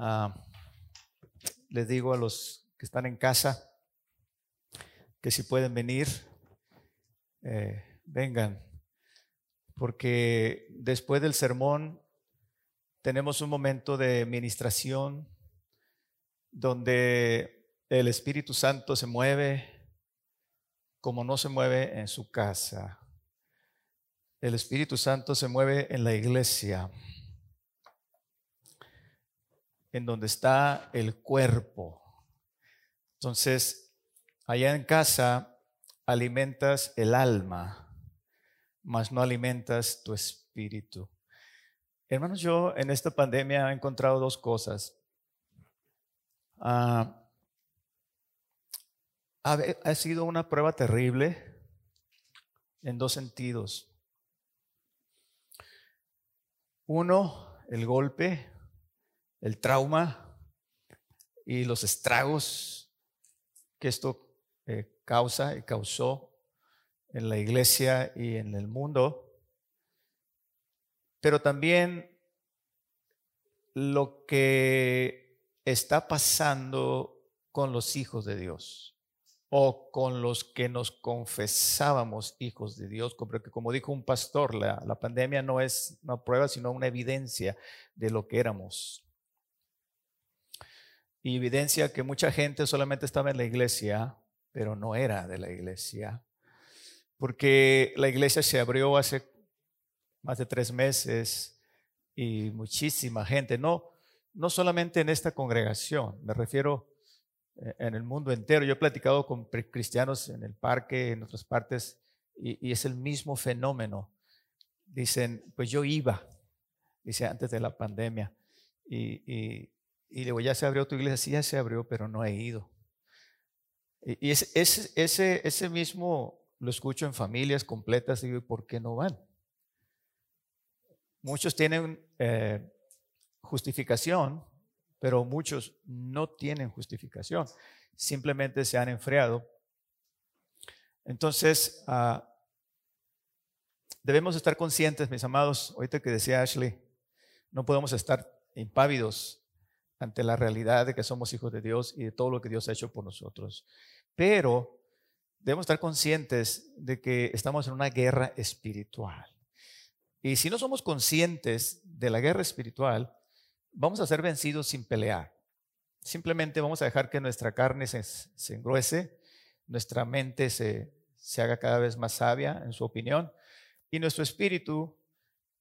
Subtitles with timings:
[0.00, 0.32] Ah,
[1.70, 3.68] les digo a los que están en casa
[5.20, 6.06] que si pueden venir,
[7.42, 8.64] eh, vengan,
[9.74, 12.00] porque después del sermón
[13.02, 15.28] tenemos un momento de ministración
[16.52, 19.68] donde el Espíritu Santo se mueve
[21.00, 23.00] como no se mueve en su casa.
[24.40, 26.88] El Espíritu Santo se mueve en la iglesia
[29.92, 32.02] en donde está el cuerpo.
[33.14, 33.94] Entonces,
[34.46, 35.58] allá en casa
[36.06, 37.92] alimentas el alma,
[38.82, 41.08] mas no alimentas tu espíritu.
[42.08, 44.98] Hermanos, yo en esta pandemia he encontrado dos cosas.
[46.60, 47.22] Ah,
[49.42, 51.62] ha sido una prueba terrible
[52.82, 53.94] en dos sentidos.
[56.86, 58.50] Uno, el golpe
[59.40, 60.36] el trauma
[61.46, 62.92] y los estragos
[63.78, 64.28] que esto
[64.66, 66.34] eh, causa y causó
[67.10, 69.32] en la iglesia y en el mundo,
[71.20, 72.10] pero también
[73.74, 77.18] lo que está pasando
[77.52, 78.96] con los hijos de Dios
[79.50, 84.82] o con los que nos confesábamos hijos de Dios, porque como dijo un pastor, la,
[84.84, 87.56] la pandemia no es una prueba, sino una evidencia
[87.94, 89.07] de lo que éramos
[91.36, 94.16] evidencia que mucha gente solamente estaba en la iglesia,
[94.52, 96.22] pero no era de la iglesia,
[97.16, 99.22] porque la iglesia se abrió hace
[100.22, 101.60] más de tres meses
[102.14, 103.84] y muchísima gente, no,
[104.34, 106.88] no solamente en esta congregación, me refiero
[107.56, 108.64] eh, en el mundo entero.
[108.64, 112.00] Yo he platicado con cristianos en el parque, en otras partes,
[112.36, 114.10] y, es el mismo fenómeno.
[114.86, 116.24] Dicen, pues yo iba,
[117.02, 118.32] dice antes de la pandemia,
[118.90, 119.68] y
[120.10, 122.70] le digo, ya se abrió tu iglesia, sí, ya se abrió, pero no he ido.
[124.02, 128.96] Y ese, ese, ese mismo lo escucho en familias completas y digo, ¿por qué no
[128.96, 129.18] van?
[131.22, 132.72] Muchos tienen eh,
[133.42, 134.44] justificación,
[134.98, 137.46] pero muchos no tienen justificación.
[137.96, 139.46] Simplemente se han enfriado.
[141.04, 142.28] Entonces, ah,
[144.02, 146.80] debemos estar conscientes, mis amados, ahorita que decía Ashley,
[147.50, 149.42] no podemos estar impávidos
[149.98, 152.68] ante la realidad de que somos hijos de Dios y de todo lo que Dios
[152.68, 153.66] ha hecho por nosotros.
[154.14, 154.80] Pero
[155.40, 159.26] debemos estar conscientes de que estamos en una guerra espiritual.
[160.22, 163.14] Y si no somos conscientes de la guerra espiritual,
[163.72, 165.32] vamos a ser vencidos sin pelear.
[166.00, 168.62] Simplemente vamos a dejar que nuestra carne se, se
[169.66, 173.30] nuestra mente se, se haga cada vez más sabia en su opinión
[173.90, 174.96] y nuestro espíritu,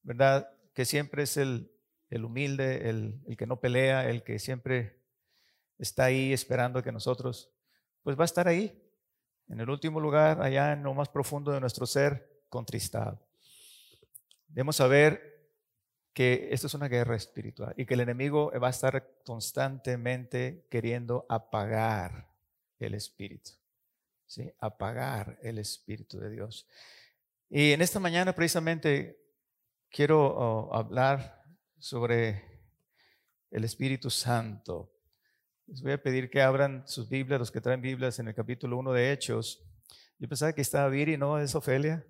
[0.04, 0.50] ¿verdad?
[0.74, 1.72] Que siempre es el,
[2.10, 5.02] el humilde, el, que no pelea, el que siempre
[5.78, 7.52] está ahí esperando que nosotros,
[8.04, 8.82] pues va a estar ahí,
[9.50, 13.20] en el último lugar, allá en lo más profundo de nuestro ser, contristado.
[14.48, 15.38] Debemos saber
[16.14, 21.26] que esto es una guerra espiritual y que el enemigo va a estar constantemente queriendo
[21.30, 22.28] apagar
[22.80, 23.52] el espíritu,
[24.26, 24.52] ¿sí?
[24.60, 26.68] apagar el espíritu de Dios.
[27.50, 29.22] Y en esta mañana precisamente
[29.90, 31.37] quiero oh, hablar
[31.80, 32.44] sobre
[33.52, 34.92] el Espíritu Santo.
[35.68, 38.78] Les voy a pedir que abran sus Biblias, los que traen Biblias, en el capítulo
[38.78, 39.64] 1 de Hechos.
[40.18, 41.40] Yo pensaba que estaba Viri, ¿no?
[41.40, 42.06] Es Ofelia.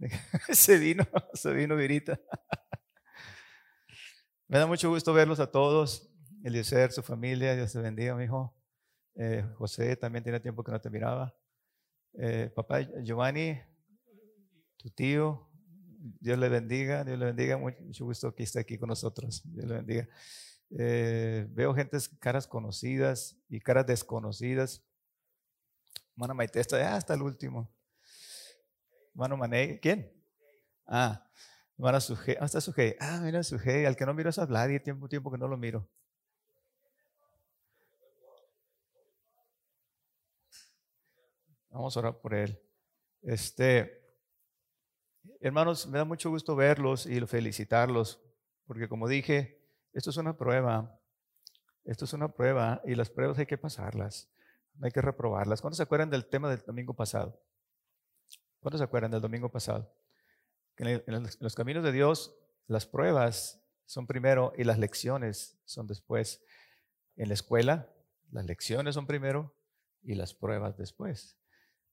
[0.50, 2.20] se vino, se vino Virita.
[4.48, 6.10] Me da mucho gusto verlos a todos.
[6.42, 8.56] Eliezer, su familia, Dios te bendiga, mi hijo.
[9.14, 11.34] Eh, José, también tiene tiempo que no te miraba.
[12.14, 13.60] Eh, papá Giovanni,
[14.76, 15.49] tu tío,
[16.02, 17.58] Dios le bendiga, Dios le bendiga.
[17.58, 19.42] Mucho gusto que esté aquí con nosotros.
[19.44, 20.08] Dios le bendiga.
[20.78, 24.82] Eh, veo gentes, caras conocidas y caras desconocidas.
[26.16, 27.70] Mano Maite está hasta el último.
[29.12, 30.10] Mano Mané, ¿quién?
[30.86, 31.26] Ah,
[31.76, 32.96] hermana Suje, ¿dónde está Suje?
[33.00, 35.56] Ah, mira Suje, al que no miro es a Vladi, tiempo, tiempo que no lo
[35.56, 35.88] miro.
[41.70, 42.58] Vamos a orar por él.
[43.22, 43.99] Este,
[45.40, 48.20] Hermanos, me da mucho gusto verlos y felicitarlos,
[48.66, 49.60] porque como dije,
[49.92, 50.98] esto es una prueba,
[51.84, 54.28] esto es una prueba y las pruebas hay que pasarlas,
[54.74, 55.60] no hay que reprobarlas.
[55.60, 57.40] ¿Cuántos se acuerdan del tema del domingo pasado?
[58.60, 59.92] ¿Cuántos se acuerdan del domingo pasado?
[60.76, 62.34] Que en los caminos de Dios,
[62.66, 66.42] las pruebas son primero y las lecciones son después.
[67.16, 67.90] En la escuela,
[68.30, 69.54] las lecciones son primero
[70.02, 71.36] y las pruebas después.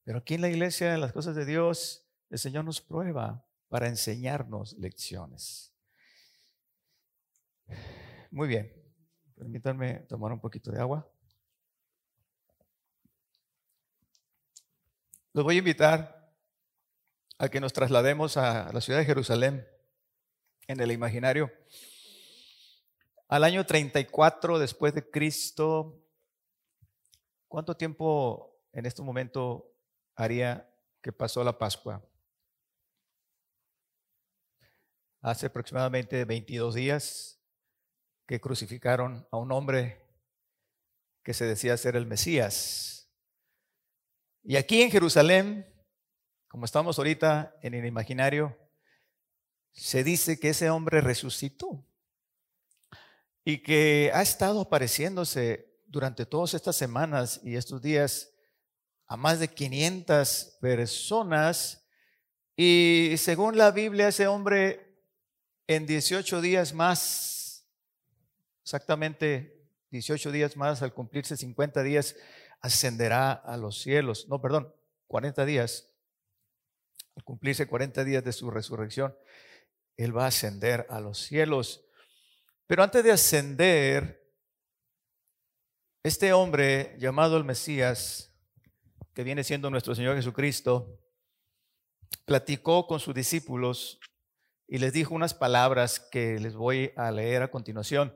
[0.03, 3.87] Pero aquí en la iglesia, en las cosas de Dios, el Señor nos prueba para
[3.87, 5.73] enseñarnos lecciones.
[8.31, 8.73] Muy bien.
[9.35, 11.07] Permítanme tomar un poquito de agua.
[15.33, 16.33] Los voy a invitar
[17.37, 19.67] a que nos traslademos a la ciudad de Jerusalén
[20.67, 21.51] en el imaginario.
[23.27, 26.01] Al año 34 después de Cristo,
[27.47, 29.71] ¿cuánto tiempo en este momento
[30.15, 30.67] haría
[31.01, 32.03] que pasó la Pascua?
[35.27, 37.41] Hace aproximadamente 22 días
[38.25, 40.01] que crucificaron a un hombre
[41.21, 43.09] que se decía ser el Mesías.
[44.41, 45.67] Y aquí en Jerusalén,
[46.47, 48.57] como estamos ahorita en el imaginario,
[49.73, 51.85] se dice que ese hombre resucitó
[53.43, 58.31] y que ha estado apareciéndose durante todas estas semanas y estos días
[59.07, 61.85] a más de 500 personas
[62.55, 64.86] y según la Biblia ese hombre
[65.67, 67.67] en 18 días más,
[68.63, 72.15] exactamente 18 días más al cumplirse 50 días,
[72.61, 74.27] ascenderá a los cielos.
[74.29, 74.73] No, perdón,
[75.07, 75.89] 40 días.
[77.15, 79.15] Al cumplirse 40 días de su resurrección,
[79.97, 81.85] él va a ascender a los cielos.
[82.67, 84.27] Pero antes de ascender,
[86.03, 88.33] este hombre llamado el Mesías,
[89.13, 90.99] que viene siendo nuestro Señor Jesucristo,
[92.25, 93.99] platicó con sus discípulos
[94.67, 98.13] y les dijo unas palabras que les voy a leer a continuación.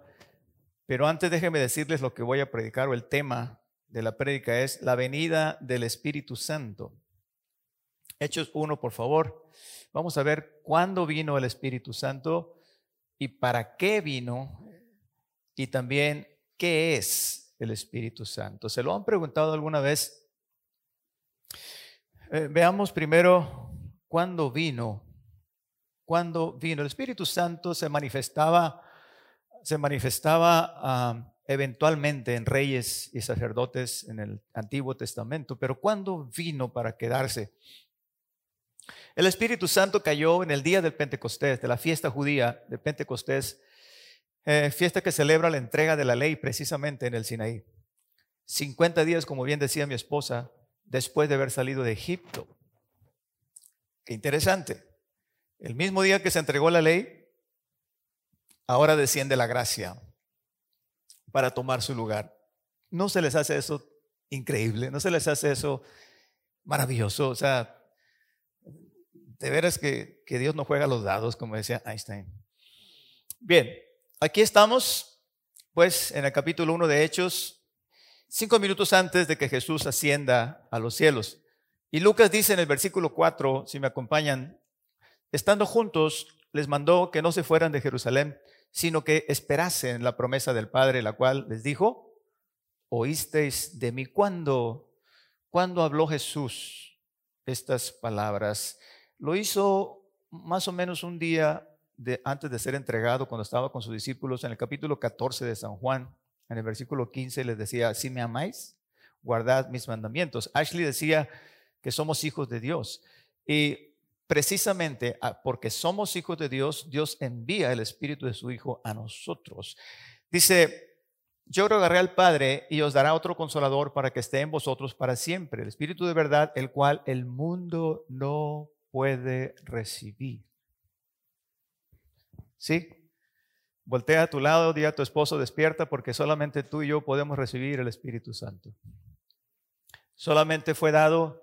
[0.85, 4.61] Pero antes déjenme decirles lo que voy a predicar o el tema de la prédica
[4.61, 6.93] es la venida del Espíritu Santo.
[8.19, 9.49] Hechos 1, por favor.
[9.93, 12.61] Vamos a ver cuándo vino el Espíritu Santo
[13.17, 14.65] y para qué vino
[15.55, 16.27] y también
[16.57, 18.69] qué es el Espíritu Santo.
[18.69, 20.29] ¿Se lo han preguntado alguna vez?
[22.31, 23.73] Eh, veamos primero
[24.07, 25.10] cuándo vino.
[26.11, 26.81] Cuándo vino.
[26.81, 28.83] El Espíritu Santo se manifestaba,
[29.63, 36.73] se manifestaba ah, eventualmente en reyes y sacerdotes en el Antiguo Testamento, pero ¿cuándo vino
[36.73, 37.53] para quedarse?
[39.15, 43.61] El Espíritu Santo cayó en el día del Pentecostés, de la fiesta judía de Pentecostés,
[44.43, 47.63] eh, fiesta que celebra la entrega de la ley precisamente en el Sinaí.
[48.47, 50.51] 50 días, como bien decía mi esposa,
[50.83, 52.57] después de haber salido de Egipto.
[54.03, 54.90] Qué interesante.
[55.61, 57.23] El mismo día que se entregó la ley,
[58.65, 59.95] ahora desciende la gracia
[61.31, 62.35] para tomar su lugar.
[62.89, 63.87] ¿No se les hace eso
[64.29, 64.89] increíble?
[64.89, 65.83] ¿No se les hace eso
[66.63, 67.29] maravilloso?
[67.29, 67.79] O sea,
[68.63, 72.25] de veras que, que Dios no juega los dados, como decía Einstein.
[73.39, 73.71] Bien,
[74.19, 75.23] aquí estamos,
[75.73, 77.67] pues, en el capítulo 1 de Hechos,
[78.27, 81.39] cinco minutos antes de que Jesús ascienda a los cielos.
[81.91, 84.60] Y Lucas dice en el versículo 4, si me acompañan,
[85.31, 88.37] estando juntos, les mandó que no se fueran de Jerusalén,
[88.71, 92.13] sino que esperasen la promesa del Padre, la cual les dijo,
[92.89, 94.89] oísteis de mí cuando,
[95.49, 96.99] cuando habló Jesús
[97.45, 98.79] estas palabras.
[99.17, 101.67] Lo hizo más o menos un día
[101.97, 105.55] de, antes de ser entregado, cuando estaba con sus discípulos, en el capítulo 14 de
[105.55, 106.15] San Juan,
[106.49, 108.75] en el versículo 15 les decía, si me amáis,
[109.21, 110.49] guardad mis mandamientos.
[110.53, 111.29] Ashley decía
[111.81, 113.01] que somos hijos de Dios.
[113.45, 113.90] Y
[114.31, 118.93] precisamente ah, porque somos hijos de Dios, Dios envía el Espíritu de su Hijo a
[118.93, 119.77] nosotros.
[120.29, 120.95] Dice,
[121.45, 125.17] yo rogaré al Padre y os dará otro consolador para que esté en vosotros para
[125.17, 130.45] siempre, el Espíritu de verdad, el cual el mundo no puede recibir.
[132.57, 132.87] ¿Sí?
[133.83, 137.37] Voltea a tu lado, di a tu esposo, despierta, porque solamente tú y yo podemos
[137.37, 138.73] recibir el Espíritu Santo.
[140.15, 141.40] Solamente fue dado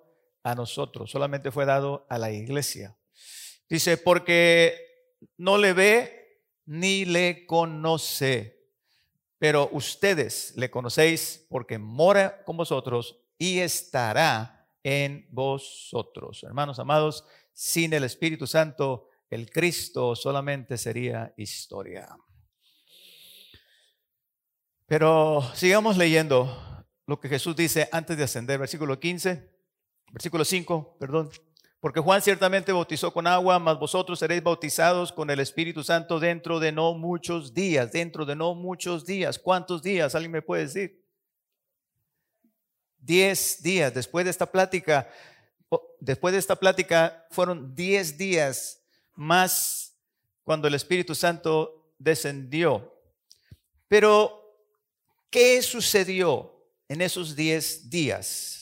[0.51, 2.97] a nosotros, solamente fue dado a la iglesia.
[3.69, 4.77] Dice, porque
[5.37, 8.67] no le ve ni le conoce,
[9.39, 16.43] pero ustedes le conocéis porque mora con vosotros y estará en vosotros.
[16.45, 22.09] Hermanos amados, sin el Espíritu Santo, el Cristo solamente sería historia.
[24.87, 29.58] Pero sigamos leyendo lo que Jesús dice antes de ascender, versículo 15,
[30.13, 31.31] versículo 5, perdón.
[31.81, 36.59] Porque Juan ciertamente bautizó con agua, mas vosotros seréis bautizados con el Espíritu Santo dentro
[36.59, 39.39] de no muchos días, dentro de no muchos días.
[39.39, 40.15] ¿Cuántos días?
[40.15, 41.05] ¿Alguien me puede decir?
[42.99, 45.09] Diez días después de esta plática
[46.01, 48.81] después de esta plática fueron 10 días
[49.15, 49.95] más
[50.45, 52.95] cuando el Espíritu Santo descendió.
[53.89, 54.57] Pero,
[55.31, 58.58] ¿qué sucedió en esos 10 días?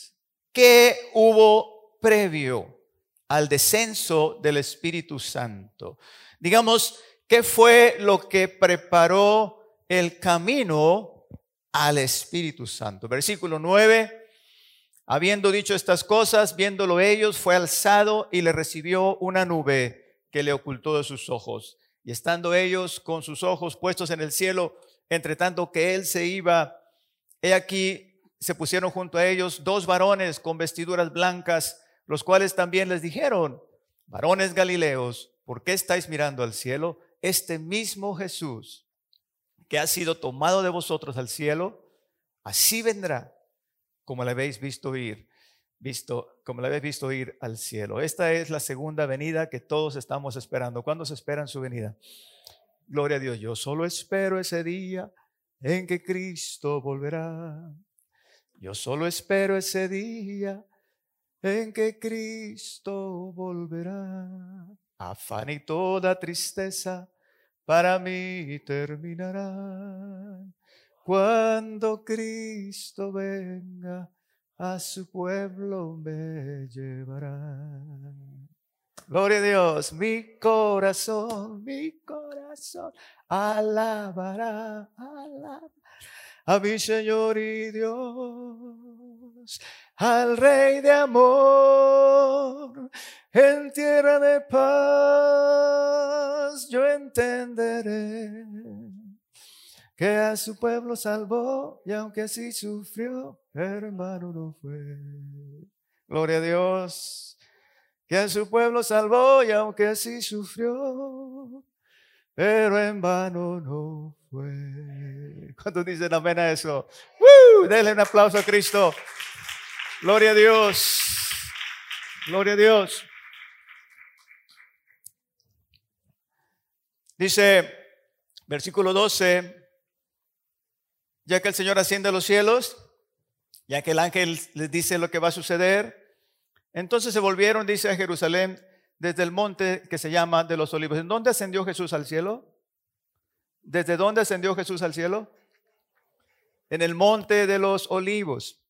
[0.57, 2.81] ¿Qué hubo previo
[3.29, 5.99] al descenso del Espíritu Santo?
[6.41, 11.17] Digamos, ¿qué fue lo que preparó el camino
[11.77, 13.07] al Espíritu Santo.
[13.07, 14.11] Versículo 9.
[15.05, 20.55] Habiendo dicho estas cosas, viéndolo ellos, fue alzado y le recibió una nube que le
[20.55, 21.77] ocultó de sus ojos.
[22.03, 24.75] Y estando ellos con sus ojos puestos en el cielo,
[25.11, 26.81] entre tanto que él se iba,
[27.43, 28.16] he aquí
[28.47, 33.61] se pusieron junto a ellos dos varones con vestiduras blancas, los cuales también les dijeron,
[34.07, 37.01] varones Galileos, ¿por qué estáis mirando al cielo?
[37.23, 38.87] Este mismo Jesús
[39.67, 41.91] que ha sido tomado de vosotros al cielo,
[42.45, 43.37] así vendrá
[44.05, 45.29] como le habéis visto ir,
[45.81, 48.01] visto, como le habéis visto ir al cielo.
[48.01, 50.85] Esta es la segunda venida que todos estamos esperando.
[50.85, 51.97] ¿Cuándo se espera su venida?
[52.87, 53.41] Gloria a Dios.
[53.41, 55.13] Yo solo espero ese día
[55.63, 57.75] en que Cristo volverá.
[58.59, 60.65] Yo solo espero ese día
[61.43, 64.67] en que Cristo volverá.
[64.99, 67.11] Afán y toda tristeza
[67.67, 70.43] para mí terminará.
[71.05, 74.11] Cuando Cristo venga,
[74.57, 77.79] a su pueblo me llevará.
[79.07, 82.93] Gloria a Dios, mi corazón, mi corazón
[83.29, 85.86] alabará, alabará
[86.47, 89.61] a mi Señor y Dios,
[89.97, 92.91] al Rey de amor,
[93.33, 96.07] en tierra de paz
[96.71, 98.47] yo entenderé
[99.97, 104.99] que a su pueblo salvó y aunque así sufrió, hermano no fue.
[106.07, 107.37] Gloria a Dios,
[108.07, 111.65] que a su pueblo salvó y aunque así sufrió,
[112.37, 115.55] pero en vano no fue.
[115.61, 116.87] ¿Cuántos dicen amén a eso?
[117.19, 117.67] ¡Woo!
[117.67, 118.95] Denle un aplauso a Cristo.
[120.03, 121.01] Gloria a Dios.
[122.27, 123.07] Gloria a Dios.
[127.17, 127.75] Dice,
[128.47, 129.71] versículo 12,
[131.25, 132.77] ya que el Señor asciende a los cielos,
[133.67, 136.19] ya que el ángel les dice lo que va a suceder,
[136.75, 138.63] entonces se volvieron, dice, a Jerusalén
[138.99, 140.99] desde el monte que se llama de los olivos.
[140.99, 142.45] ¿En dónde ascendió Jesús al cielo?
[143.63, 145.31] ¿Desde dónde ascendió Jesús al cielo?
[146.71, 148.63] En el monte de los olivos.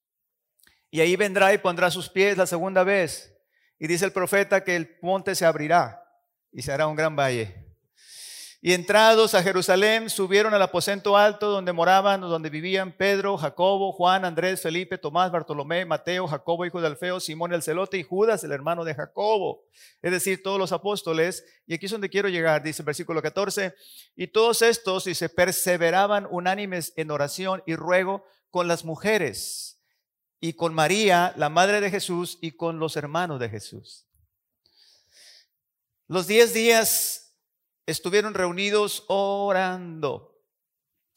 [0.90, 3.37] Y ahí vendrá y pondrá sus pies la segunda vez.
[3.78, 6.02] Y dice el profeta que el monte se abrirá
[6.52, 7.65] y se hará un gran valle.
[8.66, 14.25] Y entrados a Jerusalén, subieron al aposento alto donde moraban, donde vivían Pedro, Jacobo, Juan,
[14.25, 18.50] Andrés, Felipe, Tomás, Bartolomé, Mateo, Jacobo, hijo de Alfeo, Simón el celote y Judas, el
[18.50, 19.62] hermano de Jacobo.
[20.02, 21.44] Es decir, todos los apóstoles.
[21.64, 23.73] Y aquí es donde quiero llegar, dice el versículo 14.
[24.16, 29.80] Y todos estos, se perseveraban unánimes en oración y ruego con las mujeres
[30.40, 34.08] y con María, la madre de Jesús, y con los hermanos de Jesús.
[36.08, 37.25] Los diez días
[37.87, 40.37] estuvieron reunidos orando.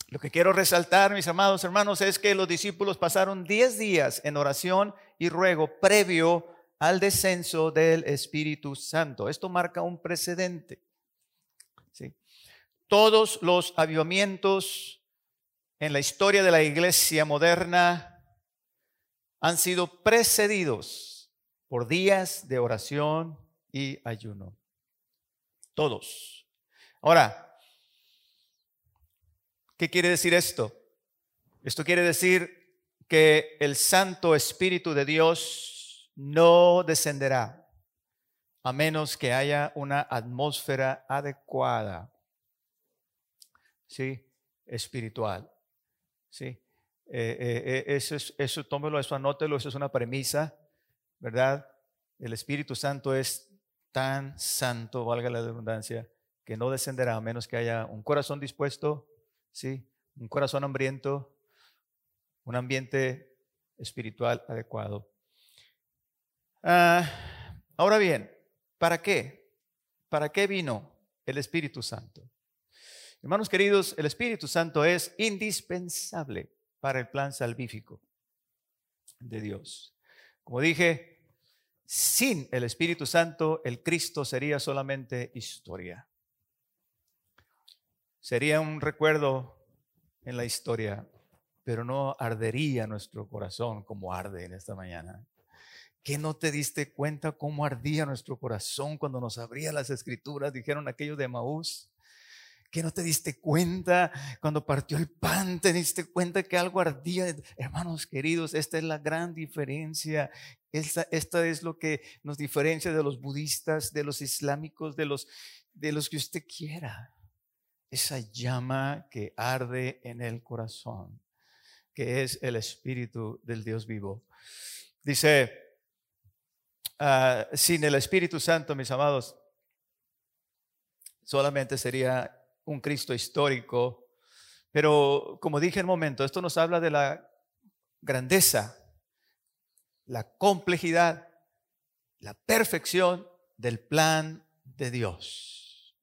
[0.08, 4.38] Lo que quiero resaltar, mis amados hermanos, es que los discípulos pasaron 10 días en
[4.38, 6.48] oración y ruego previo
[6.80, 9.30] al descenso del Espíritu Santo.
[9.30, 10.82] Esto marca un precedente.
[11.92, 12.14] ¿sí?
[12.88, 15.04] Todos los avivamientos
[15.80, 18.26] en la historia de la iglesia moderna
[19.42, 21.32] han sido precedidos
[21.68, 23.38] por días de oración
[23.72, 24.58] y ayuno.
[25.76, 26.49] Todos.
[27.01, 27.58] Ahora,
[29.77, 30.75] ¿qué quiere decir esto?
[31.63, 32.77] Esto quiere decir
[33.08, 37.70] que el Santo Espíritu de Dios no descenderá
[38.63, 42.13] a menos que haya una atmósfera adecuada,
[43.88, 44.29] ¿sí?
[44.65, 45.50] Espiritual,
[46.29, 46.46] ¿sí?
[46.46, 46.62] Eh,
[47.12, 50.53] eh, eh, eso, es, eso, tómelo, eso anótelo, eso es una premisa,
[51.20, 51.65] ¿verdad?
[52.20, 53.50] El Espíritu Santo es
[53.91, 56.08] tan santo, valga la redundancia,
[56.50, 59.08] que no descenderá a menos que haya un corazón dispuesto,
[59.51, 59.88] ¿sí?
[60.15, 61.38] un corazón hambriento,
[62.44, 63.38] un ambiente
[63.77, 65.08] espiritual adecuado.
[66.63, 67.08] Ah,
[67.77, 68.36] ahora bien,
[68.79, 69.53] ¿para qué?
[70.10, 70.91] ¿Para qué vino
[71.24, 72.27] el Espíritu Santo?
[73.22, 78.01] Hermanos queridos, el Espíritu Santo es indispensable para el plan salvífico
[79.20, 79.96] de Dios.
[80.44, 81.22] Como dije,
[81.86, 86.09] sin el Espíritu Santo, el Cristo sería solamente historia.
[88.22, 89.58] Sería un recuerdo
[90.26, 91.08] en la historia,
[91.64, 95.26] pero no ardería nuestro corazón como arde en esta mañana.
[96.04, 100.52] ¿Que no te diste cuenta cómo ardía nuestro corazón cuando nos abría las escrituras?
[100.52, 101.90] Dijeron aquellos de Maús.
[102.72, 104.12] ¿Que no te diste cuenta
[104.42, 105.60] cuando partió el pan?
[105.60, 107.34] ¿Te diste cuenta que algo ardía?
[107.58, 110.30] Hermanos queridos, esta es la gran diferencia.
[110.72, 115.28] Esta, esta es lo que nos diferencia de los budistas, de los islámicos, de los,
[115.74, 117.16] de los que usted quiera
[117.91, 121.19] esa llama que arde en el corazón.
[121.93, 124.24] que es el Espíritu del Dios vivo.
[125.03, 125.51] Dice,
[126.98, 129.36] ah, sin el Espíritu Santo, mis amados,
[131.24, 134.08] solamente sería un Cristo histórico.
[134.72, 137.29] Pero como dije en un momento, esto nos habla de la
[138.01, 138.77] grandeza,
[140.05, 141.27] la complejidad,
[142.19, 143.27] la perfección
[143.58, 145.98] del plan de Dios.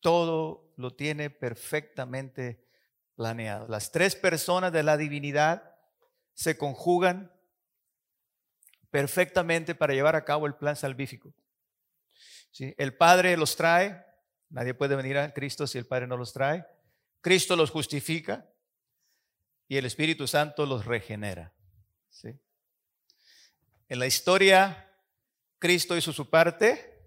[0.00, 2.64] Todo lo tiene perfectamente
[3.16, 3.66] planeado.
[3.68, 5.74] Las tres personas de la divinidad
[6.34, 7.32] se conjugan
[8.90, 11.34] perfectamente para llevar a cabo el plan salvífico.
[12.58, 14.04] El Padre los trae,
[14.48, 16.64] nadie puede venir a Cristo si el Padre no los trae.
[17.20, 18.48] Cristo los justifica
[19.66, 21.52] y el Espíritu Santo los regenera.
[23.90, 24.92] En la historia,
[25.58, 26.97] Cristo hizo su parte.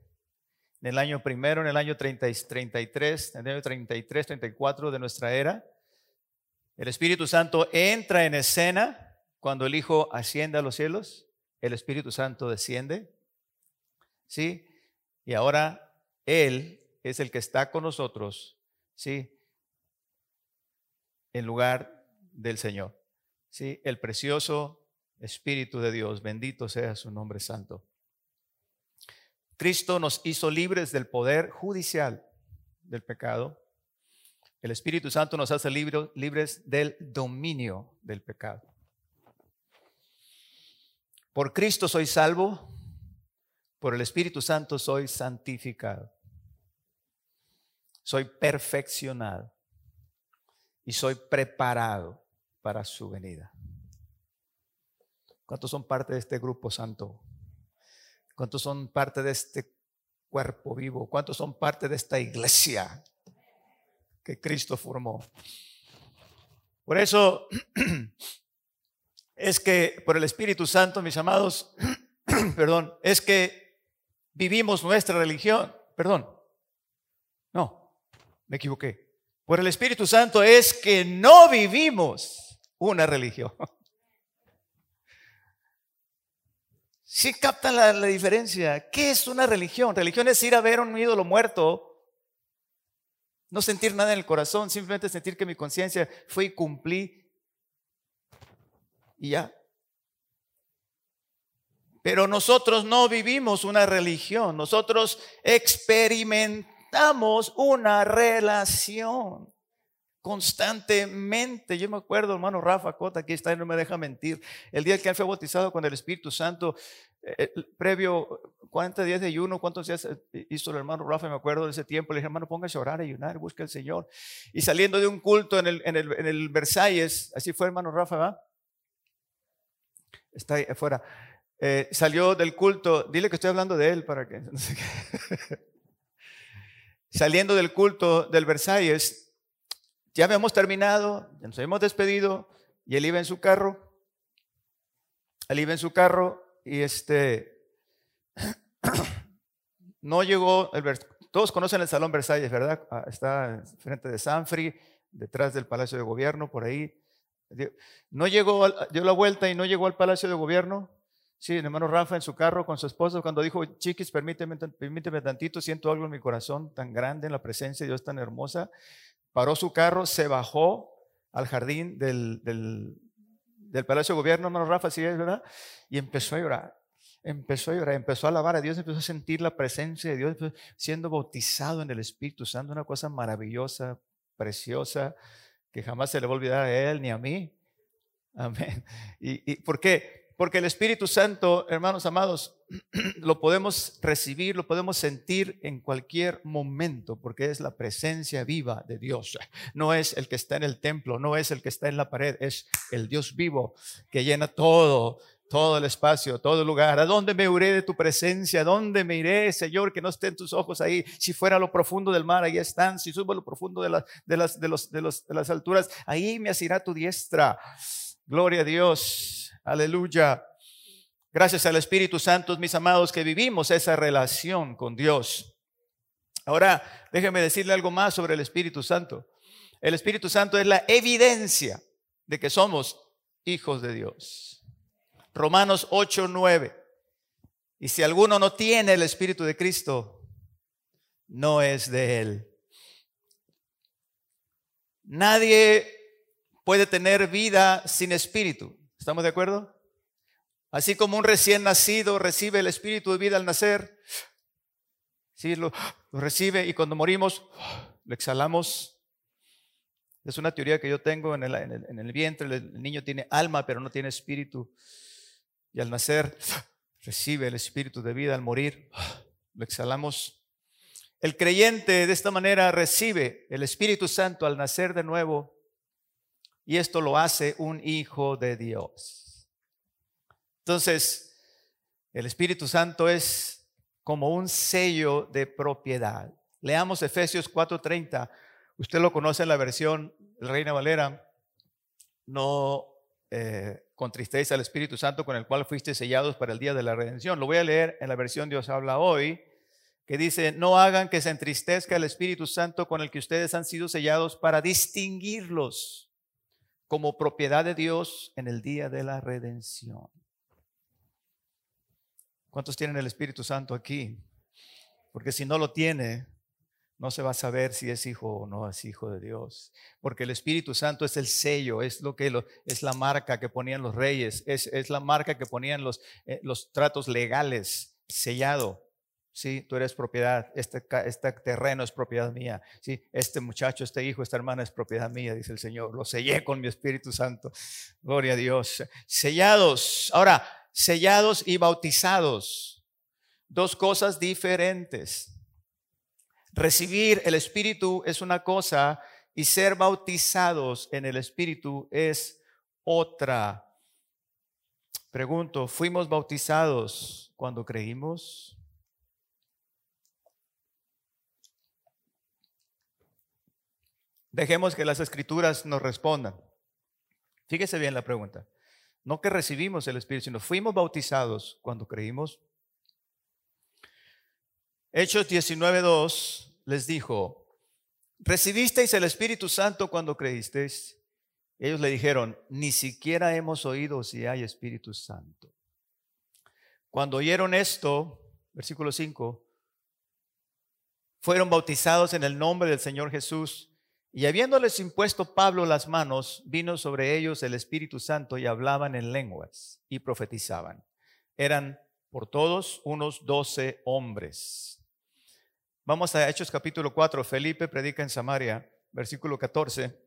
[0.81, 4.99] En el año primero, en el año 30, 33, en el año 33, 34 de
[4.99, 5.63] nuestra era,
[6.75, 11.27] el Espíritu Santo entra en escena cuando el Hijo asciende a los cielos.
[11.61, 13.13] El Espíritu Santo desciende.
[14.25, 14.65] ¿Sí?
[15.23, 15.95] Y ahora
[16.25, 18.57] Él es el que está con nosotros.
[18.95, 19.39] ¿Sí?
[21.33, 22.99] En lugar del Señor.
[23.51, 23.79] ¿Sí?
[23.83, 24.83] El precioso
[25.19, 26.23] Espíritu de Dios.
[26.23, 27.85] Bendito sea su nombre santo.
[29.61, 32.25] Cristo nos hizo libres del poder judicial
[32.81, 33.61] del pecado
[34.61, 38.61] el Espíritu Santo nos hace libres del dominio del pecado.
[41.33, 42.69] Por Cristo soy salvo,
[43.79, 46.13] por el Espíritu Santo soy santificado.
[48.03, 49.51] Soy perfeccionado
[50.85, 52.23] y soy preparado
[52.61, 53.51] para su venida.
[55.45, 57.19] ¿Cuántos son parte de este grupo santo?
[58.41, 59.71] ¿Cuántos son parte de este
[60.27, 61.07] cuerpo vivo?
[61.07, 63.03] ¿Cuántos son parte de esta iglesia?
[64.23, 65.23] que Cristo formó.
[66.83, 67.47] Por eso
[69.35, 71.75] es que por el Espíritu Santo, mis amados,
[72.55, 73.79] perdón, es que
[74.33, 75.71] vivimos nuestra religión.
[75.95, 76.27] Perdón.
[77.53, 77.95] No,
[78.47, 79.19] me equivoqué.
[79.45, 83.53] Por el Espíritu Santo es que no vivimos una religión.
[87.13, 88.89] Si captan la, la, diferencia.
[88.89, 89.93] ¿Qué es una religión?
[89.93, 92.07] Religión es ir a ver un ídolo muerto
[93.49, 97.29] no sentir nada en el corazón, simplemente sentir que mi conciencia fue y cumplí.
[99.17, 99.53] Y ya.
[102.01, 109.53] Pero nosotros no vivimos una religión, nosotros experimentamos una relación
[110.21, 111.77] constantemente.
[111.77, 114.41] Yo me acuerdo, hermano Rafa Cota, aquí está no me deja mentir.
[114.71, 116.75] El día que él fue bautizado con el Espíritu Santo,
[117.23, 121.27] eh, previo 40 días de ayuno, ¿cuántos días eh, hizo el hermano Rafa?
[121.27, 122.13] Me acuerdo de ese tiempo.
[122.13, 124.07] Le dije, hermano, póngase a orar, a ayunar, busque al Señor.
[124.53, 127.91] Y saliendo de un culto en el, en el, en el Versalles, así fue, hermano
[127.91, 128.41] Rafa, ¿va?
[130.31, 131.03] Está ahí afuera.
[131.59, 134.41] Eh, salió del culto, dile que estoy hablando de él para que.
[137.09, 139.30] Saliendo del culto del Versalles,
[140.13, 142.49] ya habíamos terminado, ya nos habíamos despedido,
[142.85, 143.91] y él iba en su carro.
[145.47, 147.61] Él iba en su carro y este
[150.01, 150.71] no llegó,
[151.31, 152.87] todos conocen el Salón Versalles, ¿verdad?
[152.91, 154.73] Ah, está frente de Sanfri,
[155.11, 156.97] detrás del Palacio de Gobierno, por ahí.
[158.09, 160.89] No llegó, dio la vuelta y no llegó al Palacio de Gobierno.
[161.37, 165.21] Sí, el hermano Rafa en su carro con su esposa, cuando dijo, chiquis, permíteme, permíteme
[165.21, 168.69] tantito, siento algo en mi corazón tan grande, en la presencia de Dios tan hermosa.
[169.33, 170.91] Paró su carro, se bajó
[171.31, 175.41] al jardín del, del, Palacio de Gobierno, hermano Rafa, sí es, ¿verdad?
[175.89, 176.77] Y empezó a llorar.
[177.23, 180.37] Empezó a llorar, empezó a alabar a Dios, empezó a sentir la presencia de Dios,
[180.75, 183.99] siendo bautizado en el Espíritu Santo, una cosa maravillosa,
[184.35, 185.15] preciosa,
[185.71, 187.55] que jamás se le va a olvidar a él ni a mí.
[188.35, 188.83] Amén.
[189.19, 190.20] ¿Y, y por qué?
[190.41, 192.55] Porque el Espíritu Santo, hermanos amados,
[193.17, 198.97] lo podemos recibir, lo podemos sentir en cualquier momento, porque es la presencia viva de
[198.97, 199.37] Dios.
[199.75, 202.09] No es el que está en el templo, no es el que está en la
[202.09, 203.75] pared, es el Dios vivo
[204.09, 206.97] que llena todo, todo el espacio, todo el lugar.
[206.97, 208.61] ¿A dónde me iré de tu presencia?
[208.61, 211.05] ¿A dónde me iré, Señor, que no estén tus ojos ahí?
[211.19, 212.97] Si fuera lo profundo del mar, ahí están.
[212.97, 215.87] Si subo a lo profundo de, de, las, de, los, de, los, de las alturas,
[216.07, 217.59] ahí me asirá tu diestra.
[218.25, 219.40] Gloria a Dios.
[219.63, 220.43] Aleluya.
[221.31, 225.55] Gracias al Espíritu Santo, mis amados, que vivimos esa relación con Dios.
[226.45, 229.27] Ahora, déjeme decirle algo más sobre el Espíritu Santo.
[229.79, 231.81] El Espíritu Santo es la evidencia
[232.25, 232.99] de que somos
[233.45, 234.63] hijos de Dios.
[235.33, 236.75] Romanos 8, 9.
[237.79, 240.21] Y si alguno no tiene el Espíritu de Cristo,
[241.27, 242.47] no es de Él.
[245.03, 245.87] Nadie
[246.63, 248.80] puede tener vida sin espíritu.
[249.01, 249.75] ¿Estamos de acuerdo?
[250.69, 253.97] Así como un recién nacido recibe el espíritu de vida al nacer,
[255.33, 255.73] sí, lo,
[256.11, 257.43] recibe y cuando morimos
[258.05, 259.01] lo exhalamos.
[260.23, 263.65] Es una teoría que yo tengo en el, en el vientre, el niño tiene alma
[263.65, 264.71] pero no tiene espíritu.
[265.73, 266.37] Y al nacer
[267.01, 268.91] recibe el espíritu de vida, al morir
[269.55, 270.45] lo exhalamos.
[271.21, 275.59] El creyente de esta manera recibe el Espíritu Santo al nacer de nuevo
[276.65, 279.49] y esto lo hace un hijo de Dios.
[280.59, 281.35] Entonces,
[282.13, 283.67] el Espíritu Santo es
[284.03, 286.33] como un sello de propiedad.
[286.61, 288.29] Leamos Efesios 4:30.
[288.77, 291.27] Usted lo conoce en la versión Reina Valera.
[292.25, 292.85] No
[293.31, 296.95] eh, contristéis al Espíritu Santo con el cual fuiste sellados para el día de la
[296.95, 297.39] redención.
[297.39, 299.41] Lo voy a leer en la versión Dios habla hoy
[300.05, 303.63] que dice, no hagan que se entristezca el Espíritu Santo con el que ustedes han
[303.63, 306.10] sido sellados para distinguirlos
[306.91, 310.09] como propiedad de Dios en el día de la redención.
[312.49, 314.17] ¿Cuántos tienen el Espíritu Santo aquí?
[315.13, 316.27] Porque si no lo tiene,
[316.97, 319.71] no se va a saber si es hijo o no es hijo de Dios.
[320.01, 322.29] Porque el Espíritu Santo es el sello, es lo que
[322.65, 326.41] es la marca que ponían los reyes, es, es la marca que ponían los, eh,
[326.43, 328.83] los tratos legales, sellado.
[329.33, 332.61] Sí, tú eres propiedad, este, este, terreno es propiedad mía.
[332.81, 335.95] Sí, este muchacho, este hijo, esta hermana es propiedad mía, dice el Señor.
[335.95, 337.51] Lo sellé con mi Espíritu Santo.
[338.01, 338.83] Gloria a Dios.
[339.07, 340.11] Sellados.
[340.13, 342.85] Ahora, sellados y bautizados.
[343.47, 345.33] Dos cosas diferentes.
[346.51, 348.99] Recibir el Espíritu es una cosa
[349.33, 352.41] y ser bautizados en el Espíritu es
[352.83, 353.65] otra.
[355.09, 358.60] Pregunto, ¿fuimos bautizados cuando creímos?
[364.31, 366.35] Dejemos que las escrituras nos respondan.
[367.47, 368.47] Fíjese bien la pregunta.
[369.03, 372.39] No que recibimos el Espíritu, sino fuimos bautizados cuando creímos.
[374.93, 377.59] Hechos 19.2 les dijo,
[378.19, 380.97] ¿recibisteis el Espíritu Santo cuando creísteis?
[381.57, 385.53] Ellos le dijeron, ni siquiera hemos oído si hay Espíritu Santo.
[386.89, 388.21] Cuando oyeron esto,
[388.53, 389.45] versículo 5,
[391.21, 393.70] fueron bautizados en el nombre del Señor Jesús.
[394.13, 399.13] Y habiéndoles impuesto Pablo las manos, vino sobre ellos el Espíritu Santo y hablaban en
[399.13, 400.83] lenguas y profetizaban.
[401.37, 404.81] Eran por todos unos doce hombres.
[405.85, 407.23] Vamos a Hechos capítulo 4.
[407.23, 409.97] Felipe predica en Samaria, versículo 14.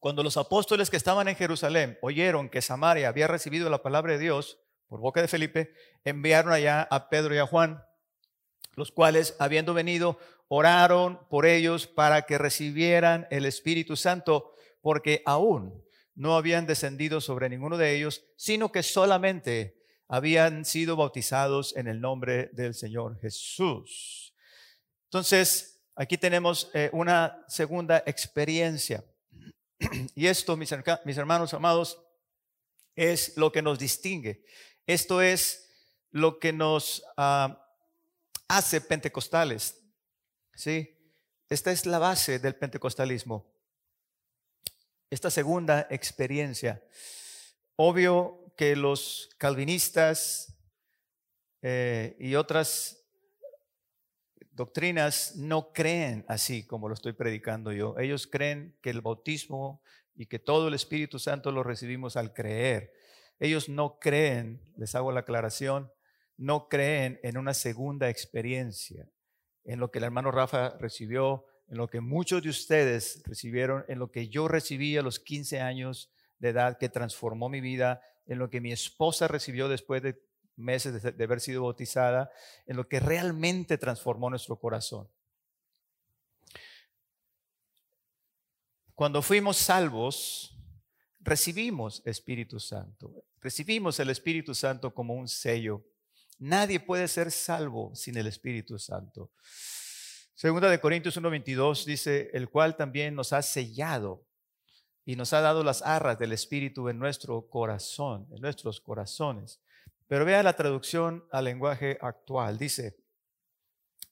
[0.00, 4.18] Cuando los apóstoles que estaban en Jerusalén oyeron que Samaria había recibido la palabra de
[4.18, 5.72] Dios por boca de Felipe,
[6.04, 7.84] enviaron allá a Pedro y a Juan,
[8.74, 15.84] los cuales, habiendo venido, oraron por ellos para que recibieran el Espíritu Santo, porque aún
[16.14, 19.76] no habían descendido sobre ninguno de ellos, sino que solamente
[20.08, 24.34] habían sido bautizados en el nombre del Señor Jesús.
[25.04, 29.04] Entonces, aquí tenemos eh, una segunda experiencia.
[30.14, 32.00] Y esto, mis, hermanos amados,
[32.94, 34.44] es lo que nos distingue.
[34.86, 35.68] Esto es
[36.10, 37.62] lo que nos ah,
[38.48, 39.85] hace pentecostales.
[40.56, 40.98] ¿Sí?
[41.48, 43.46] Esta es la base del pentecostalismo.
[45.10, 46.82] Esta segunda experiencia.
[47.76, 50.58] Obvio que los calvinistas
[51.62, 53.04] eh, y otras
[54.50, 57.96] doctrinas no creen así como lo estoy predicando yo.
[57.98, 59.82] Ellos creen que el bautismo
[60.14, 62.92] y que todo el Espíritu Santo lo recibimos al creer.
[63.38, 65.92] Ellos no creen, les hago la aclaración,
[66.38, 69.06] no creen en una segunda experiencia
[69.66, 73.98] en lo que el hermano Rafa recibió, en lo que muchos de ustedes recibieron, en
[73.98, 78.38] lo que yo recibí a los 15 años de edad, que transformó mi vida, en
[78.38, 80.22] lo que mi esposa recibió después de
[80.54, 82.30] meses de, haber sido bautizada,
[82.66, 85.08] en lo que realmente transformó nuestro corazón.
[88.94, 90.56] Cuando fuimos salvos,
[91.20, 93.24] recibimos Espíritu Santo.
[93.40, 95.84] Recibimos el Espíritu Santo como un sello
[96.38, 99.30] Nadie puede ser salvo sin el Espíritu Santo.
[100.34, 104.26] Segunda de Corintios 1:22 dice, el cual también nos ha sellado
[105.04, 109.62] y nos ha dado las arras del Espíritu en nuestro corazón, en nuestros corazones.
[110.08, 112.58] Pero vea la traducción al lenguaje actual.
[112.58, 112.98] Dice,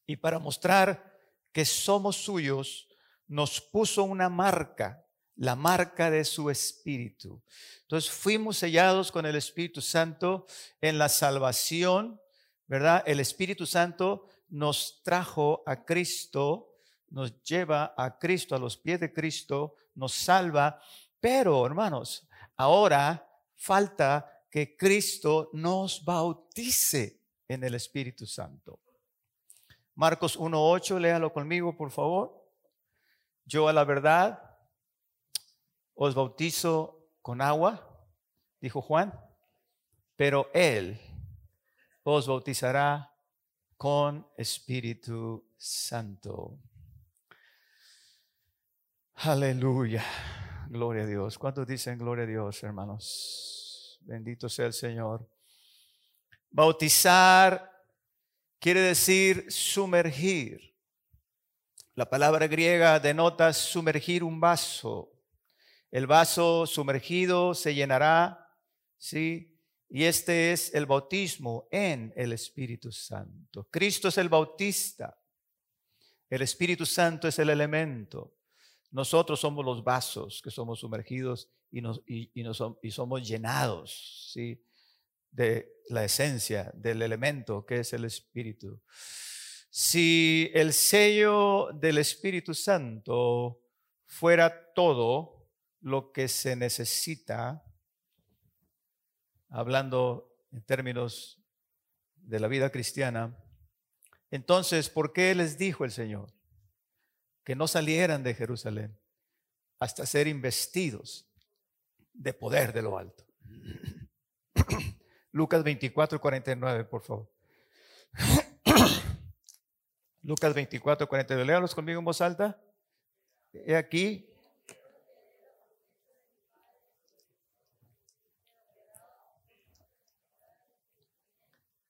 [0.06, 1.18] y para mostrar
[1.52, 2.88] que somos suyos,
[3.26, 5.03] nos puso una marca
[5.36, 7.42] la marca de su Espíritu.
[7.82, 10.46] Entonces fuimos sellados con el Espíritu Santo
[10.80, 12.20] en la salvación,
[12.66, 13.02] ¿verdad?
[13.06, 16.76] El Espíritu Santo nos trajo a Cristo,
[17.10, 20.80] nos lleva a Cristo, a los pies de Cristo, nos salva,
[21.20, 27.18] Pero, hermanos, ahora falta que Cristo nos bautice
[27.48, 28.78] en el Espíritu Santo.
[29.94, 32.44] Marcos 1.8, léalo conmigo, por favor.
[33.46, 34.43] Yo a la verdad
[35.94, 38.06] os bautizo con agua,
[38.60, 39.12] dijo Juan,
[40.16, 41.00] pero Él
[42.02, 43.12] os bautizará
[43.76, 46.58] con Espíritu Santo.
[49.14, 50.04] Aleluya.
[50.68, 51.38] Gloria a Dios.
[51.38, 53.98] ¿Cuántos dicen gloria a Dios, hermanos?
[54.02, 55.28] Bendito sea el Señor.
[56.50, 57.70] Bautizar
[58.58, 60.74] quiere decir sumergir.
[61.94, 65.13] La palabra griega denota sumergir un vaso.
[65.94, 68.50] El vaso sumergido se llenará,
[68.98, 69.56] ¿sí?
[69.88, 73.68] Y este es el bautismo en el Espíritu Santo.
[73.70, 75.16] Cristo es el bautista.
[76.28, 78.34] El Espíritu Santo es el elemento.
[78.90, 84.60] Nosotros somos los vasos que somos sumergidos y, nos, y, y somos llenados ¿sí?
[85.30, 88.82] de la esencia del elemento que es el Espíritu.
[89.70, 93.60] Si el sello del Espíritu Santo
[94.08, 95.33] fuera todo
[95.84, 97.64] lo que se necesita,
[99.48, 101.40] hablando en términos
[102.16, 103.38] de la vida cristiana,
[104.30, 106.34] entonces, ¿por qué les dijo el Señor?
[107.44, 108.98] que no salieran de Jerusalén
[109.78, 111.28] hasta ser investidos
[112.12, 113.24] de poder de lo alto.
[115.32, 117.30] Lucas 24, 49, por favor.
[120.22, 121.46] Lucas 24, 49.
[121.46, 122.58] Léalos conmigo en voz alta.
[123.52, 124.30] He aquí.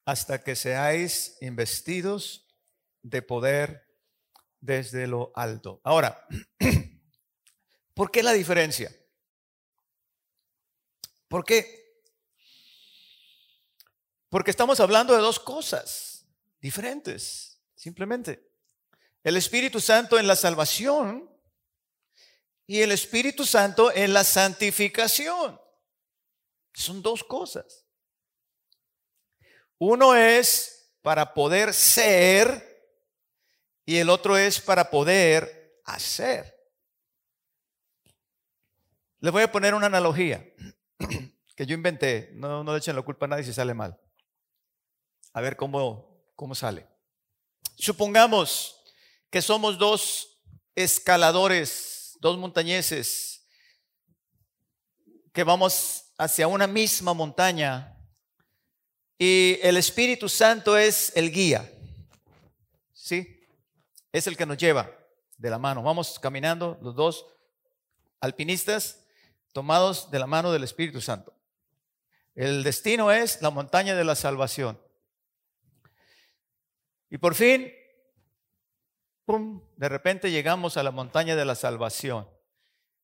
[0.05, 2.47] Hasta que seáis investidos
[3.03, 3.87] de poder
[4.61, 5.81] desde lo alto.
[5.85, 6.27] Ahora,
[7.95, 8.95] ¿por qué la diferencia?
[11.29, 11.85] ¿Por qué?
[14.29, 16.27] Porque estamos hablando de dos cosas
[16.61, 18.51] diferentes, simplemente.
[19.23, 21.31] El Espíritu Santo en la salvación
[22.67, 25.61] y el Espíritu Santo en la santificación.
[26.73, 27.84] Son dos cosas.
[29.79, 32.75] Uno es para poder ser
[33.85, 36.55] y el otro es para poder hacer.
[39.21, 40.47] Les voy a poner una analogía
[41.57, 42.31] que yo inventé.
[42.35, 43.99] No, no le echen la culpa a nadie si sale mal.
[45.33, 46.87] A ver cómo, cómo sale.
[47.77, 48.81] Supongamos
[49.31, 50.43] que somos dos
[50.75, 53.47] escaladores, dos montañeses,
[55.33, 57.94] que vamos hacia una misma montaña
[59.19, 61.71] y el Espíritu Santo es el guía.
[62.93, 63.35] ¿Sí?
[64.15, 64.89] es el que nos lleva
[65.39, 65.83] de la mano.
[65.83, 67.27] Vamos caminando los dos
[68.21, 69.05] alpinistas
[69.53, 71.35] tomados de la mano del Espíritu Santo.
[72.37, 74.81] El destino es la montaña de la salvación.
[77.11, 77.73] Y por fin,
[79.27, 82.29] de repente llegamos a la montaña de la salvación.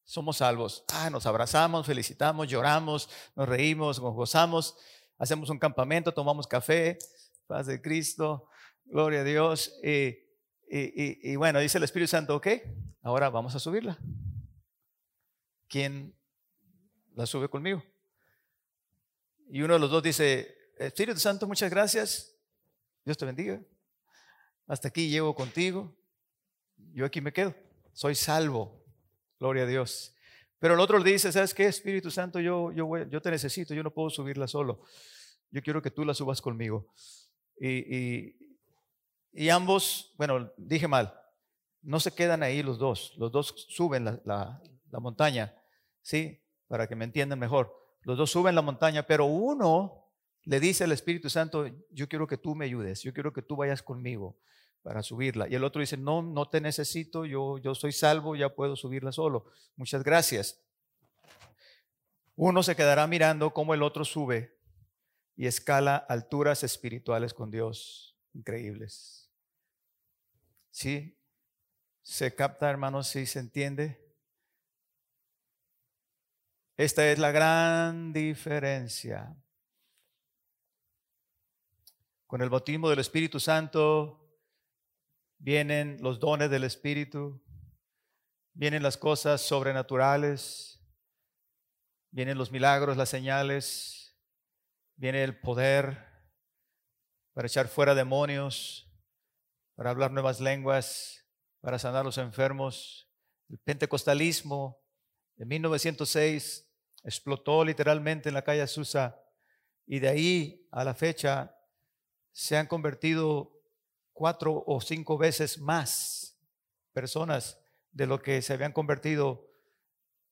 [0.05, 0.85] Somos salvos.
[0.93, 4.77] Ah, nos abrazamos, felicitamos, lloramos, nos reímos, nos gozamos,
[5.21, 6.99] hacemos un campamento, tomamos café,
[7.47, 8.49] paz de Cristo,
[8.87, 9.79] gloria a Dios.
[9.85, 10.31] Y
[10.73, 12.47] y, bueno, dice el Espíritu Santo, ok,
[13.03, 13.99] ahora vamos a subirla.
[15.69, 16.17] ¿Quién
[17.17, 17.83] la sube conmigo?
[19.49, 22.37] Y uno de los dos dice, Espíritu Santo, muchas gracias.
[23.05, 23.61] Dios te bendiga.
[24.69, 25.93] Hasta aquí llego contigo.
[26.93, 27.53] Yo aquí me quedo.
[27.93, 28.85] Soy salvo.
[29.41, 30.15] Gloria a Dios.
[30.61, 31.67] Pero el otro le dice, ¿sabes qué?
[31.67, 33.75] Espíritu Santo, yo, yo, te necesito.
[33.75, 34.83] Yo no puedo subirla solo.
[35.51, 36.93] Yo quiero que tú la subas conmigo.
[37.59, 38.37] y,
[39.33, 41.15] y ambos, bueno, dije mal,
[41.83, 44.61] no se quedan ahí los dos, los dos suben la,
[44.93, 45.55] montaña,
[46.03, 46.43] ¿sí?
[46.69, 47.75] Para que me entiendan mejor.
[48.03, 50.09] Los dos suben la montaña, pero uno
[50.45, 53.57] le dice al Espíritu Santo, yo quiero que tú me ayudes, yo quiero que tú
[53.57, 54.39] vayas conmigo
[54.83, 55.49] para subirla.
[55.49, 59.13] Y el otro dice, no, no te necesito, yo, yo soy salvo, ya puedo subirla
[59.13, 59.47] solo.
[59.77, 60.61] Muchas gracias.
[62.37, 64.59] Uno se quedará mirando cómo el otro sube
[65.37, 69.31] y escala alturas espirituales con Dios increíbles.
[70.71, 71.19] ¿Sí?
[72.03, 73.09] ¿Se capta, hermanos?
[73.09, 74.01] ¿Sí se entiende?
[76.77, 79.37] Esta es la gran diferencia.
[82.27, 84.20] Con el bautismo del Espíritu Santo
[85.41, 87.43] vienen los dones del Espíritu,
[88.53, 90.81] vienen las cosas sobrenaturales,
[92.11, 94.17] vienen los milagros, las señales,
[94.97, 96.07] viene el poder
[97.33, 98.87] para echar fuera demonios,
[99.75, 101.27] para hablar nuevas lenguas,
[101.61, 103.11] para sanar los enfermos,
[103.49, 104.79] el pentecostalismo,
[105.37, 106.71] En 1906
[107.03, 109.19] explotó literalmente en la calle Azusa
[109.87, 111.57] y de ahí a la fecha
[112.31, 113.60] se han convertido
[114.21, 116.39] cuatro o cinco veces más
[116.93, 117.59] personas
[117.91, 119.49] de lo que se habían convertido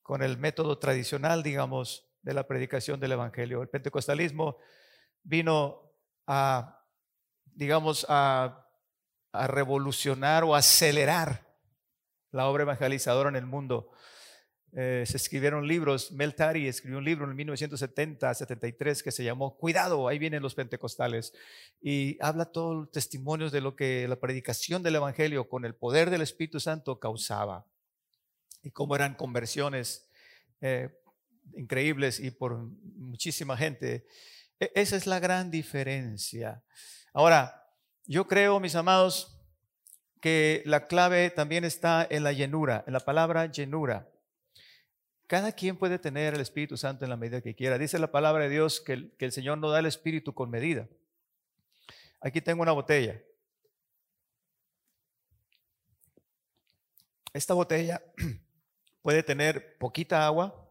[0.03, 3.63] con el método tradicional, digamos, de la predicación del Evangelio.
[3.63, 4.59] El pentecostalismo
[5.23, 5.91] vino
[6.27, 6.85] a,
[7.47, 8.67] digamos, a,
[9.33, 11.47] revolucionar o acelerar
[12.31, 13.91] la obra evangelizadora en el mundo.
[14.77, 20.09] Eh, se escribieron libros, Mel Tari escribió un libro en 1970-73 que se llamó Cuidado,
[20.09, 21.33] ahí vienen los pentecostales,
[21.81, 26.11] y habla todos los testimonios de lo que la predicación del Evangelio con el poder
[26.11, 27.67] del Espíritu Santo causaba
[28.63, 30.11] y cómo eran conversiones
[30.61, 30.91] eh,
[31.57, 34.07] increíbles y por muchísima gente.
[34.61, 36.63] E, esa es la gran diferencia.
[37.15, 37.65] Ahora,
[38.05, 39.41] yo creo, mis amados,
[40.21, 44.09] que la clave también está en la llenura, en la palabra llenura.
[45.29, 47.77] Cada quien puede tener el Espíritu Santo en la medida que quiera.
[47.77, 50.89] Dice la palabra de Dios que el, Señor no da el Espíritu con medida.
[52.19, 53.23] Aquí tengo una botella.
[57.35, 58.03] Esta botella
[59.03, 60.67] puede tener poquita agua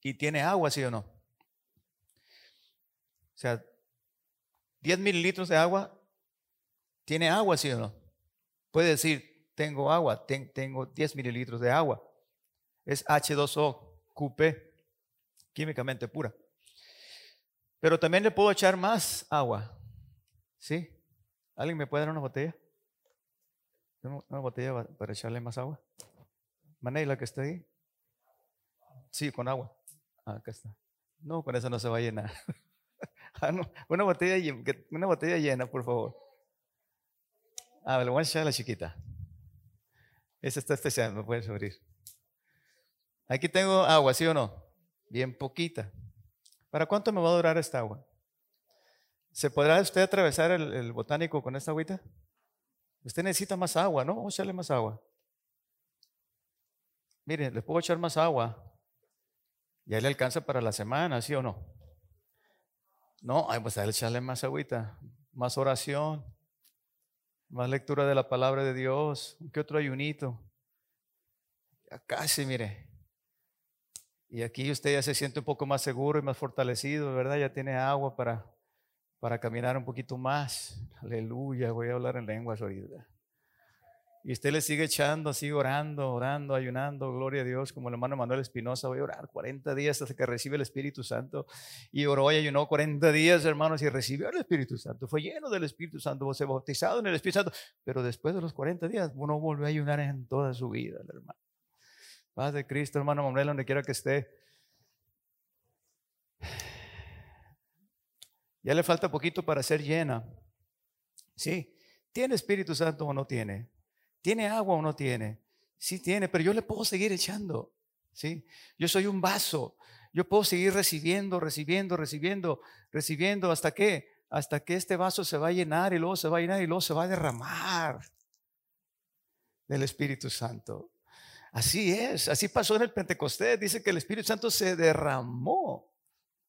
[0.00, 1.00] y tiene agua, ¿sí o no?
[1.00, 1.08] O
[3.34, 3.64] sea,
[4.82, 6.00] 10 mililitros de agua,
[7.04, 7.92] tiene agua, ¿sí o no?
[8.70, 12.09] Puede decir, tengo agua, tengo 10 mililitros de agua.
[12.90, 14.42] Es H2O, QP,
[15.52, 16.34] químicamente pura.
[17.78, 19.78] Pero también le puedo echar más agua.
[20.58, 20.88] ¿Sí?
[21.54, 22.52] ¿Alguien me puede dar una botella?
[24.02, 25.80] ¿Una botella para echarle más agua?
[26.80, 27.64] la que está ahí.
[29.12, 29.72] Sí, con agua.
[30.26, 30.76] Ah, acá está.
[31.20, 32.32] No, con eso no se va a llenar.
[33.40, 33.52] Ah,
[33.88, 34.54] una, botella,
[34.90, 36.14] una botella llena, por favor.
[37.86, 38.96] Ah, le voy a echar a la chiquita.
[40.42, 41.80] Esa está especial, me puedes abrir.
[43.30, 44.52] Aquí tengo agua, ¿sí o no?
[45.08, 45.92] Bien poquita.
[46.68, 48.04] ¿Para cuánto me va a durar esta agua?
[49.30, 52.02] ¿Se podrá usted atravesar el, botánico con esta agüita?
[53.04, 54.16] Usted necesita más agua, ¿no?
[54.16, 55.00] Vamos a echarle más agua.
[57.24, 58.60] Miren, le puedo echar más agua.
[59.84, 61.64] Ya le alcanza para la semana, ¿sí o no?
[63.22, 64.98] No, ay, pues a echarle más agüita,
[65.30, 66.24] más oración,
[67.48, 70.36] más lectura de la palabra de Dios, ¿qué otro ayunito?
[71.88, 72.89] Ya casi, mire.
[74.30, 77.36] Y aquí usted ya se siente un poco más seguro y más fortalecido, ¿verdad?
[77.36, 78.46] Ya tiene agua para,
[79.18, 80.80] para caminar un poquito más.
[81.02, 83.08] Aleluya, voy a hablar en lenguas ahorita.
[84.22, 88.16] Y usted le sigue echando, sigue orando, orando, ayunando, gloria a Dios, como el hermano
[88.16, 91.46] Manuel Espinosa, voy a orar 40 días hasta que recibe el Espíritu Santo.
[91.90, 95.08] Y oró y ayunó 40 días, hermanos, y recibió el Espíritu Santo.
[95.08, 97.52] Fue lleno del Espíritu Santo, fue bautizado en el Espíritu Santo.
[97.82, 101.34] Pero después de los 40 días, uno volvió a ayunar en toda su vida, hermano.
[102.34, 104.28] Paz de Cristo, hermano Manuel, donde quiera que esté.
[108.62, 110.24] Ya le falta poquito para ser llena.
[111.34, 111.76] Sí,
[112.12, 113.70] ¿tiene Espíritu Santo o no tiene?
[114.20, 115.40] ¿Tiene agua o no tiene?
[115.78, 117.74] Sí tiene, pero yo le puedo seguir echando.
[118.12, 118.46] ¿sí?
[118.78, 119.76] Yo soy un vaso.
[120.12, 123.50] Yo puedo seguir recibiendo, recibiendo, recibiendo, recibiendo.
[123.50, 124.08] ¿Hasta qué?
[124.28, 126.66] Hasta que este vaso se va a llenar y luego se va a llenar y
[126.66, 128.00] luego se va a derramar
[129.66, 130.92] del Espíritu Santo.
[131.52, 133.58] Así es, así pasó en el Pentecostés.
[133.58, 135.90] Dice que el Espíritu Santo se derramó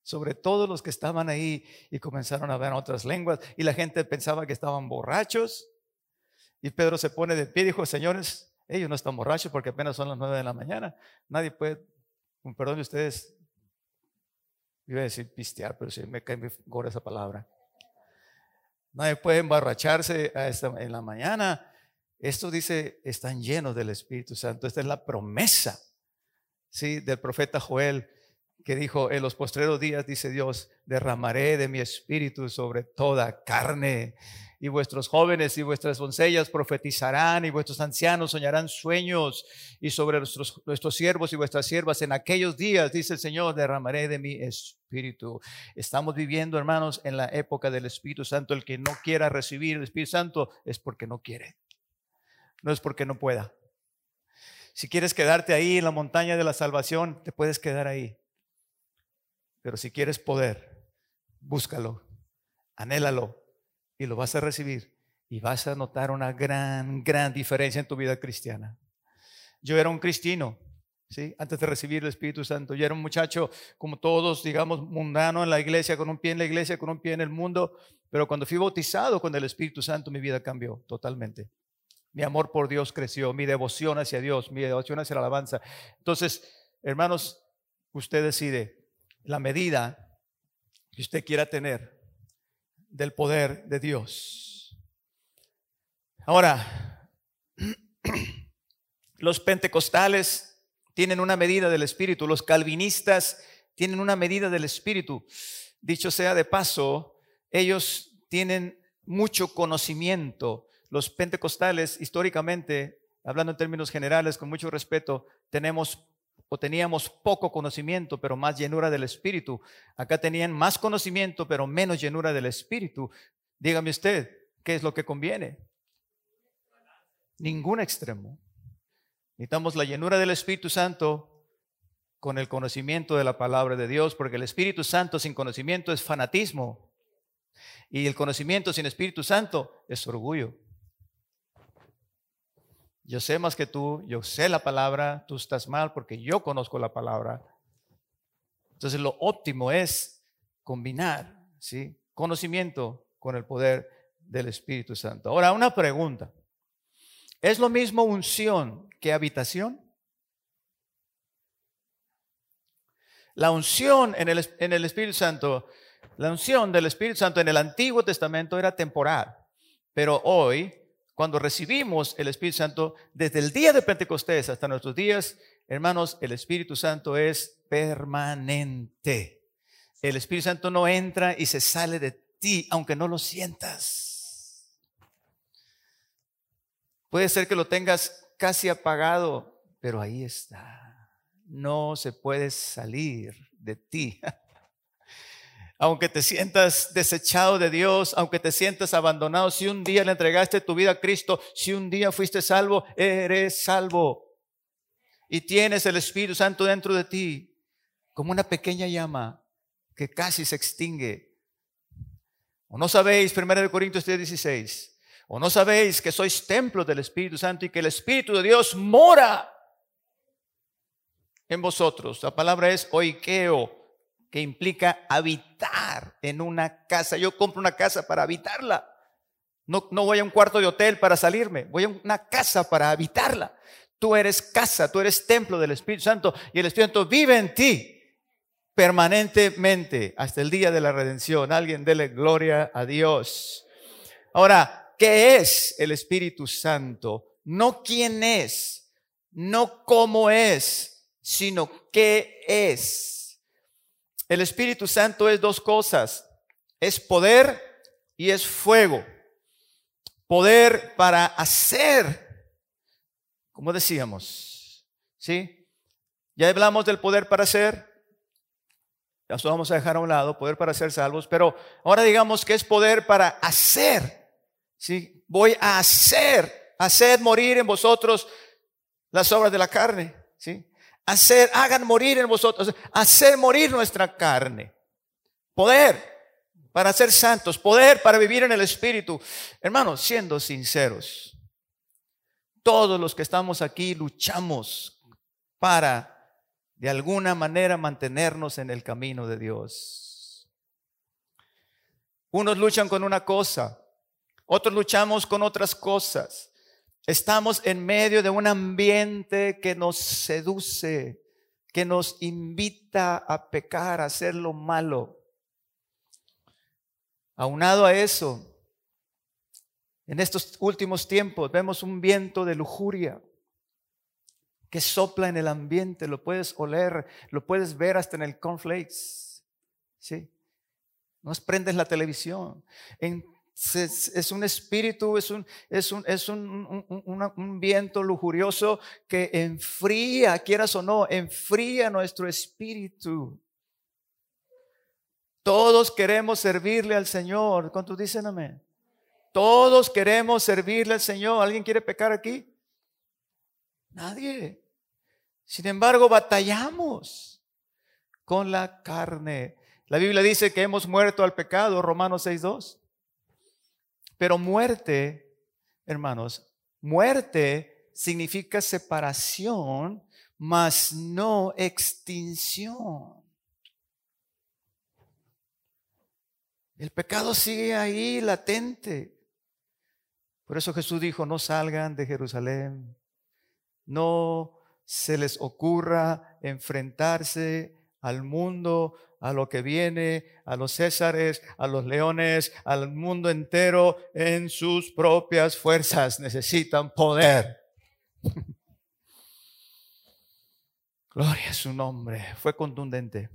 [0.04, 4.04] sobre todos los que estaban ahí y comenzaron a ver otras lenguas y la gente
[4.04, 5.68] pensaba que estaban borrachos
[6.62, 9.96] y Pedro se pone de pie y dijo, señores, ellos no están borrachos porque apenas
[9.96, 10.96] son las nueve de la mañana.
[11.28, 11.84] Nadie puede,
[12.42, 13.36] con perdón de ustedes,
[14.88, 17.48] iba a decir pistear, pero si me cae mejor esa palabra.
[18.94, 21.71] Nadie puede emborracharse en la mañana.
[22.22, 24.68] Esto dice, están llenos del Espíritu Santo.
[24.68, 25.80] Esta es la promesa
[26.70, 27.00] ¿sí?
[27.00, 28.08] del profeta Joel
[28.64, 34.14] que dijo, en los postreros días, dice Dios, derramaré de mi espíritu sobre toda carne
[34.60, 39.44] y vuestros jóvenes y vuestras doncellas profetizarán y vuestros ancianos soñarán sueños
[39.80, 44.08] y sobre nuestros, nuestros siervos y vuestras siervas en aquellos días, dice el Señor, derramaré
[44.08, 45.42] de mi espíritu.
[45.74, 48.54] Estamos viviendo, hermanos, en la época del Espíritu Santo.
[48.54, 51.58] El que no quiera recibir el Espíritu Santo es porque no quiere,
[52.62, 53.54] no es porque no pueda.
[54.74, 58.18] Si quieres quedarte ahí en la montaña de la salvación, te puedes quedar ahí.
[59.62, 60.88] Pero si quieres poder,
[61.40, 62.02] búscalo,
[62.76, 63.42] anhélalo,
[63.98, 64.98] y lo vas a recibir
[65.30, 68.78] y vas a notar una gran, gran diferencia en tu vida cristiana.
[69.62, 70.58] Yo era un cristiano,
[71.10, 71.36] ¿sí?
[71.38, 72.74] Antes de recibir el Espíritu Santo.
[72.74, 76.40] Yo era un muchacho como todos, digamos, mundano en la iglesia, con un pie en
[76.40, 77.78] la iglesia, con un pie en el mundo.
[78.10, 81.50] Pero cuando fui bautizado con el Espíritu Santo, mi vida cambió totalmente.
[82.14, 85.62] Mi amor por Dios creció, mi devoción hacia Dios, mi devoción hacia la alabanza.
[85.98, 86.44] Entonces,
[86.84, 87.42] hermanos,
[87.94, 88.86] usted decide
[89.24, 90.20] la medida
[90.92, 92.02] que usted quiera tener
[92.90, 94.78] del poder de Dios.
[96.26, 97.10] Ahora,
[99.18, 100.52] los pentecostales
[100.94, 103.42] tienen una medida del Espíritu, los calvinistas
[103.76, 105.26] tienen una medida del Espíritu.
[105.80, 107.16] Dicho sea de paso,
[107.50, 110.68] ellos tienen mucho conocimiento.
[110.92, 116.06] Los pentecostales, históricamente, hablando en términos generales, con mucho respeto, tenemos
[116.54, 119.62] o teníamos poco conocimiento, pero más llenura del Espíritu.
[119.96, 123.10] Acá tenían más conocimiento, pero menos llenura del Espíritu.
[123.58, 124.30] Dígame usted,
[124.62, 125.60] ¿qué es lo que conviene?
[127.40, 128.38] Ningún extremo.
[129.38, 131.46] Necesitamos la llenura del Espíritu Santo
[132.20, 136.04] con el conocimiento de la palabra de Dios, porque el Espíritu Santo sin conocimiento es
[136.04, 136.92] fanatismo.
[137.90, 140.54] Y el conocimiento sin Espíritu Santo es orgullo.
[143.12, 146.80] Yo sé más que tú, yo sé la palabra, tú estás mal porque yo conozco
[146.80, 147.42] la palabra.
[148.72, 150.26] Entonces lo óptimo es
[150.64, 152.00] combinar ¿sí?
[152.14, 153.86] conocimiento con el poder
[154.18, 155.28] del Espíritu Santo.
[155.28, 156.32] Ahora, una pregunta.
[157.42, 159.82] ¿Es lo mismo unción que habitación?
[163.36, 165.68] La unción en el, en el Espíritu Santo,
[166.16, 169.36] la unción del Espíritu Santo en el Antiguo Testamento era temporal,
[169.94, 170.81] pero hoy
[171.16, 175.38] cuando recibimos el Espíritu Santo, desde el día de Pentecostés hasta nuestros días,
[175.68, 179.42] hermanos, el Espíritu Santo es permanente.
[180.02, 184.12] El Espíritu Santo no entra y se sale de ti, aunque no lo sientas.
[187.10, 191.10] Puede ser que lo tengas casi apagado, pero ahí está.
[191.46, 194.20] No se puede salir de ti.
[195.82, 200.62] Aunque te sientas desechado de Dios, aunque te sientas abandonado, si un día le entregaste
[200.62, 204.38] tu vida a Cristo, si un día fuiste salvo, eres salvo.
[205.28, 207.58] Y tienes el Espíritu Santo dentro de ti,
[208.14, 209.44] como una pequeña llama
[209.96, 211.36] que casi se extingue.
[212.68, 217.66] ¿O no sabéis, 1 Corintios 16, o no sabéis que sois templo del Espíritu Santo
[217.66, 219.52] y que el Espíritu de Dios mora
[221.50, 222.22] en vosotros?
[222.22, 223.81] La palabra es oikeo
[224.32, 227.18] que implica habitar en una casa.
[227.18, 228.88] Yo compro una casa para habitarla.
[229.68, 232.90] No, no voy a un cuarto de hotel para salirme, voy a una casa para
[232.90, 233.54] habitarla.
[234.00, 237.54] Tú eres casa, tú eres templo del Espíritu Santo y el Espíritu Santo vive en
[237.54, 238.02] ti
[238.74, 241.52] permanentemente hasta el día de la redención.
[241.52, 243.68] Alguien dele gloria a Dios.
[244.34, 247.38] Ahora, ¿qué es el Espíritu Santo?
[247.44, 248.92] No quién es,
[249.32, 253.21] no cómo es, sino qué es.
[254.32, 256.26] El Espíritu Santo es dos cosas.
[256.80, 257.62] Es poder
[258.16, 259.06] y es fuego.
[260.26, 262.48] Poder para hacer,
[263.52, 265.68] como decíamos, ¿sí?
[266.34, 267.86] Ya hablamos del poder para hacer.
[269.28, 271.28] Ya eso vamos a dejar a un lado, poder para ser salvos.
[271.28, 271.54] Pero
[271.84, 274.32] ahora digamos que es poder para hacer.
[274.78, 275.26] ¿sí?
[275.28, 278.26] Voy a hacer, hacer morir en vosotros
[279.12, 280.16] las obras de la carne.
[280.38, 280.71] ¿sí?
[281.06, 284.74] Hacer, hagan morir en vosotros, hacer morir nuestra carne.
[285.54, 286.12] Poder
[286.72, 289.20] para ser santos, poder para vivir en el Espíritu.
[289.60, 291.38] Hermanos, siendo sinceros,
[292.64, 295.02] todos los que estamos aquí luchamos
[295.60, 296.18] para
[296.76, 300.50] de alguna manera mantenernos en el camino de Dios.
[302.32, 303.80] Unos luchan con una cosa,
[304.46, 306.51] otros luchamos con otras cosas.
[307.12, 311.22] Estamos en medio de un ambiente que nos seduce,
[311.74, 315.20] que nos invita a pecar, a hacer lo malo.
[317.36, 318.56] Aunado a eso,
[320.08, 323.22] en estos últimos tiempos vemos un viento de lujuria
[324.70, 329.44] que sopla en el ambiente, lo puedes oler, lo puedes ver hasta en el cornflakes.
[330.00, 330.32] ¿Sí?
[331.22, 332.64] No prendes la televisión.
[333.54, 336.86] Es, un espíritu, es, un, es, un, es un,
[337.36, 343.40] un, viento lujurioso que enfría, quieras o no, enfría nuestro espíritu.
[345.44, 347.72] Todos queremos servirle al Señor.
[347.72, 348.62] ¿Cuántos dicen amén?
[349.32, 351.42] Todos queremos servirle al Señor.
[351.42, 352.48] ¿Alguien quiere pecar aquí?
[353.92, 354.62] Nadie.
[355.46, 357.42] Sin embargo, batallamos
[358.26, 359.56] con la carne.
[359.88, 362.81] La Biblia dice que hemos muerto al pecado, Romanos 6.2.
[364.22, 365.36] Pero muerte,
[365.84, 366.48] hermanos,
[366.80, 370.04] muerte significa separación,
[370.38, 373.16] mas no extinción.
[376.78, 379.20] El pecado sigue ahí latente.
[380.46, 382.96] Por eso Jesús dijo, no salgan de Jerusalén,
[383.88, 384.52] no
[384.86, 391.86] se les ocurra enfrentarse al mundo, a lo que viene, a los césares, a los
[391.86, 396.20] leones, al mundo entero en sus propias fuerzas.
[396.20, 397.62] Necesitan poder.
[401.14, 402.36] Gloria a su nombre.
[402.36, 403.30] Fue contundente.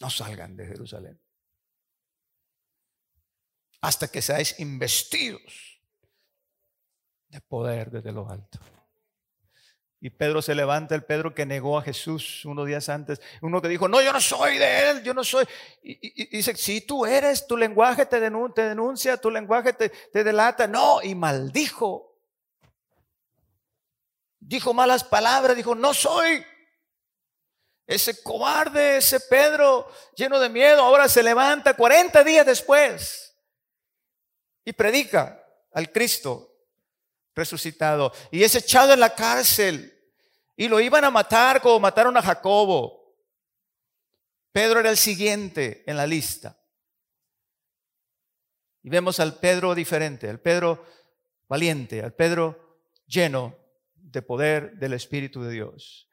[0.00, 1.20] No salgan de Jerusalén.
[3.80, 5.80] Hasta que seáis investidos
[7.28, 8.60] de poder desde lo alto.
[10.04, 13.20] Y Pedro se levanta, el Pedro que negó a Jesús unos días antes.
[13.40, 15.46] Uno que dijo, no, yo no soy de él, yo no soy.
[15.80, 20.66] Y, dice, si tú eres, tu lenguaje te, denuncia, tu lenguaje te, te delata.
[20.66, 22.18] No, y maldijo.
[24.40, 26.44] Dijo malas palabras, dijo, no soy.
[27.86, 33.38] Ese cobarde, ese Pedro lleno de miedo, ahora se levanta 40 días después
[34.64, 36.52] y predica al Cristo
[37.36, 39.91] resucitado y es echado en la cárcel
[40.56, 43.16] y lo iban a matar como mataron a Jacobo.
[44.52, 46.58] Pedro era el siguiente en la lista.
[48.82, 50.84] Y vemos al Pedro diferente, al Pedro
[51.48, 53.56] valiente, al Pedro lleno
[53.94, 56.08] de poder del Espíritu de Dios.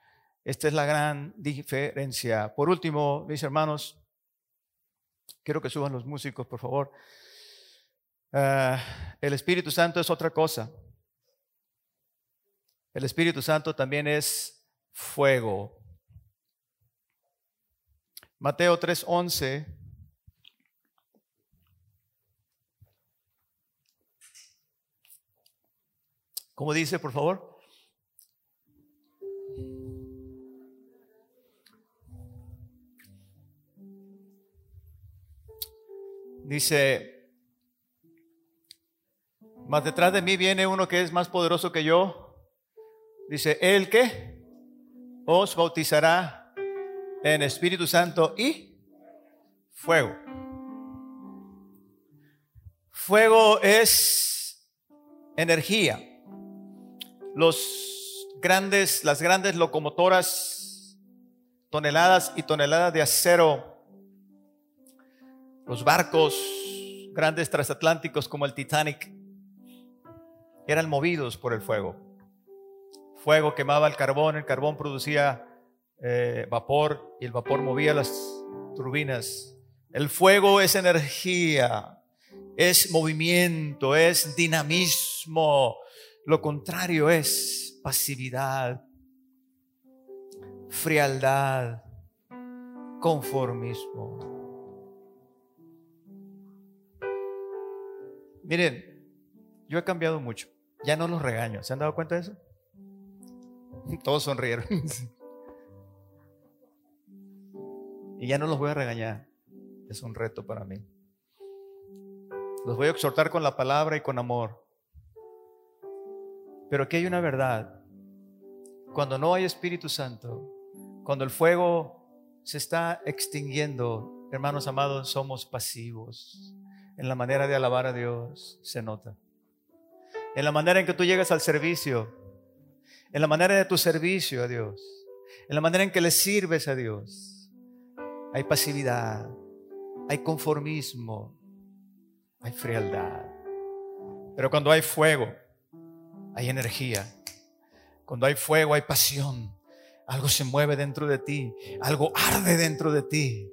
[0.45, 2.55] Esta es la gran diferencia.
[2.55, 3.99] Por último, mis hermanos,
[5.43, 6.91] quiero que suban los músicos, por favor.
[8.31, 10.71] Ah, el Espíritu Santo es otra cosa.
[12.93, 15.77] El Espíritu Santo también es fuego.
[18.39, 19.65] Mateo 3:11.
[26.55, 27.57] ¿Cómo dice, por favor?
[36.43, 37.29] Dice,
[39.67, 42.28] más detrás de mí viene uno que es más poderoso que yo
[43.29, 44.41] Dice, el que
[45.27, 46.51] os bautizará
[47.23, 48.75] en Espíritu Santo y
[49.71, 50.15] fuego.
[52.89, 54.67] Fuego es
[55.37, 55.99] energía.
[57.35, 60.97] Los grandes, las grandes locomotoras,
[61.69, 63.85] toneladas y toneladas de acero,
[65.67, 66.35] los barcos
[67.11, 69.11] grandes transatlánticos como el Titanic,
[70.65, 72.08] eran movidos por el fuego
[73.29, 75.45] fuego quemaba el carbón, el carbón producía
[76.01, 78.11] eh, vapor y el vapor movía las
[78.75, 79.55] turbinas.
[79.91, 82.01] El fuego es energía,
[82.57, 85.75] es movimiento, es dinamismo.
[86.25, 88.83] Lo contrario es pasividad,
[90.69, 91.83] frialdad,
[92.99, 94.17] conformismo.
[98.43, 99.07] Miren,
[99.67, 100.47] yo he cambiado mucho.
[100.83, 101.61] Ya no los regaño.
[101.61, 102.48] ¿Se han dado cuenta de eso?
[104.03, 104.65] Todos sonrieron.
[108.19, 109.27] Y ya no los voy a regañar.
[109.89, 110.85] Es un reto para mí.
[112.65, 114.63] Los voy a exhortar con la palabra y con amor.
[116.69, 117.81] Pero aquí hay una verdad.
[118.93, 120.51] Cuando no hay Espíritu Santo,
[121.03, 122.05] cuando el fuego
[122.43, 126.53] se está extinguiendo, hermanos amados, somos pasivos.
[126.97, 129.15] En la manera de alabar a Dios se nota.
[130.35, 132.13] En la manera en que tú llegas al servicio,
[133.11, 134.81] en la manera de tu servicio a Dios,
[135.47, 137.49] en la manera en que le sirves a Dios.
[138.33, 139.27] Hay pasividad,
[140.07, 141.37] hay conformismo,
[142.41, 143.25] hay frialdad.
[144.35, 145.33] Pero cuando hay fuego,
[146.35, 147.05] hay energía.
[148.05, 149.53] Cuando hay fuego, hay pasión.
[150.07, 153.51] Algo se mueve dentro de ti, algo arde dentro de ti.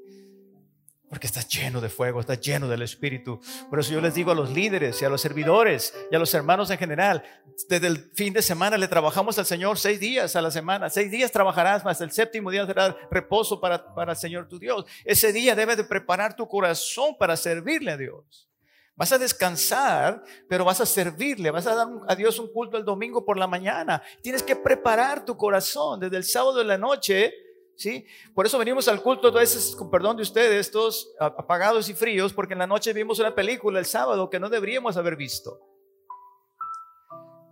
[1.09, 3.41] Porque está lleno de fuego, está lleno del Espíritu.
[3.71, 6.35] Por eso yo les digo a los líderes y a los servidores y a los
[6.35, 7.23] hermanos en general,
[7.69, 10.91] desde el fin de semana le trabajamos al Señor seis días a la semana.
[10.91, 14.85] Seis días trabajarás, más el séptimo día será reposo para, para el Señor tu Dios.
[15.05, 18.49] Ese día debe de preparar tu corazón para servirle a Dios.
[18.97, 22.85] Vas a descansar, pero vas a servirle, vas a dar a Dios un culto el
[22.85, 24.03] domingo por la mañana.
[24.23, 27.33] Tienes que preparar tu corazón desde el sábado de la noche
[27.77, 28.07] ¿sí?
[28.35, 32.33] Por eso venimos al culto a veces, con perdón de ustedes, todos apagados y fríos,
[32.33, 35.61] porque en la noche vimos una película el sábado que no deberíamos haber visto.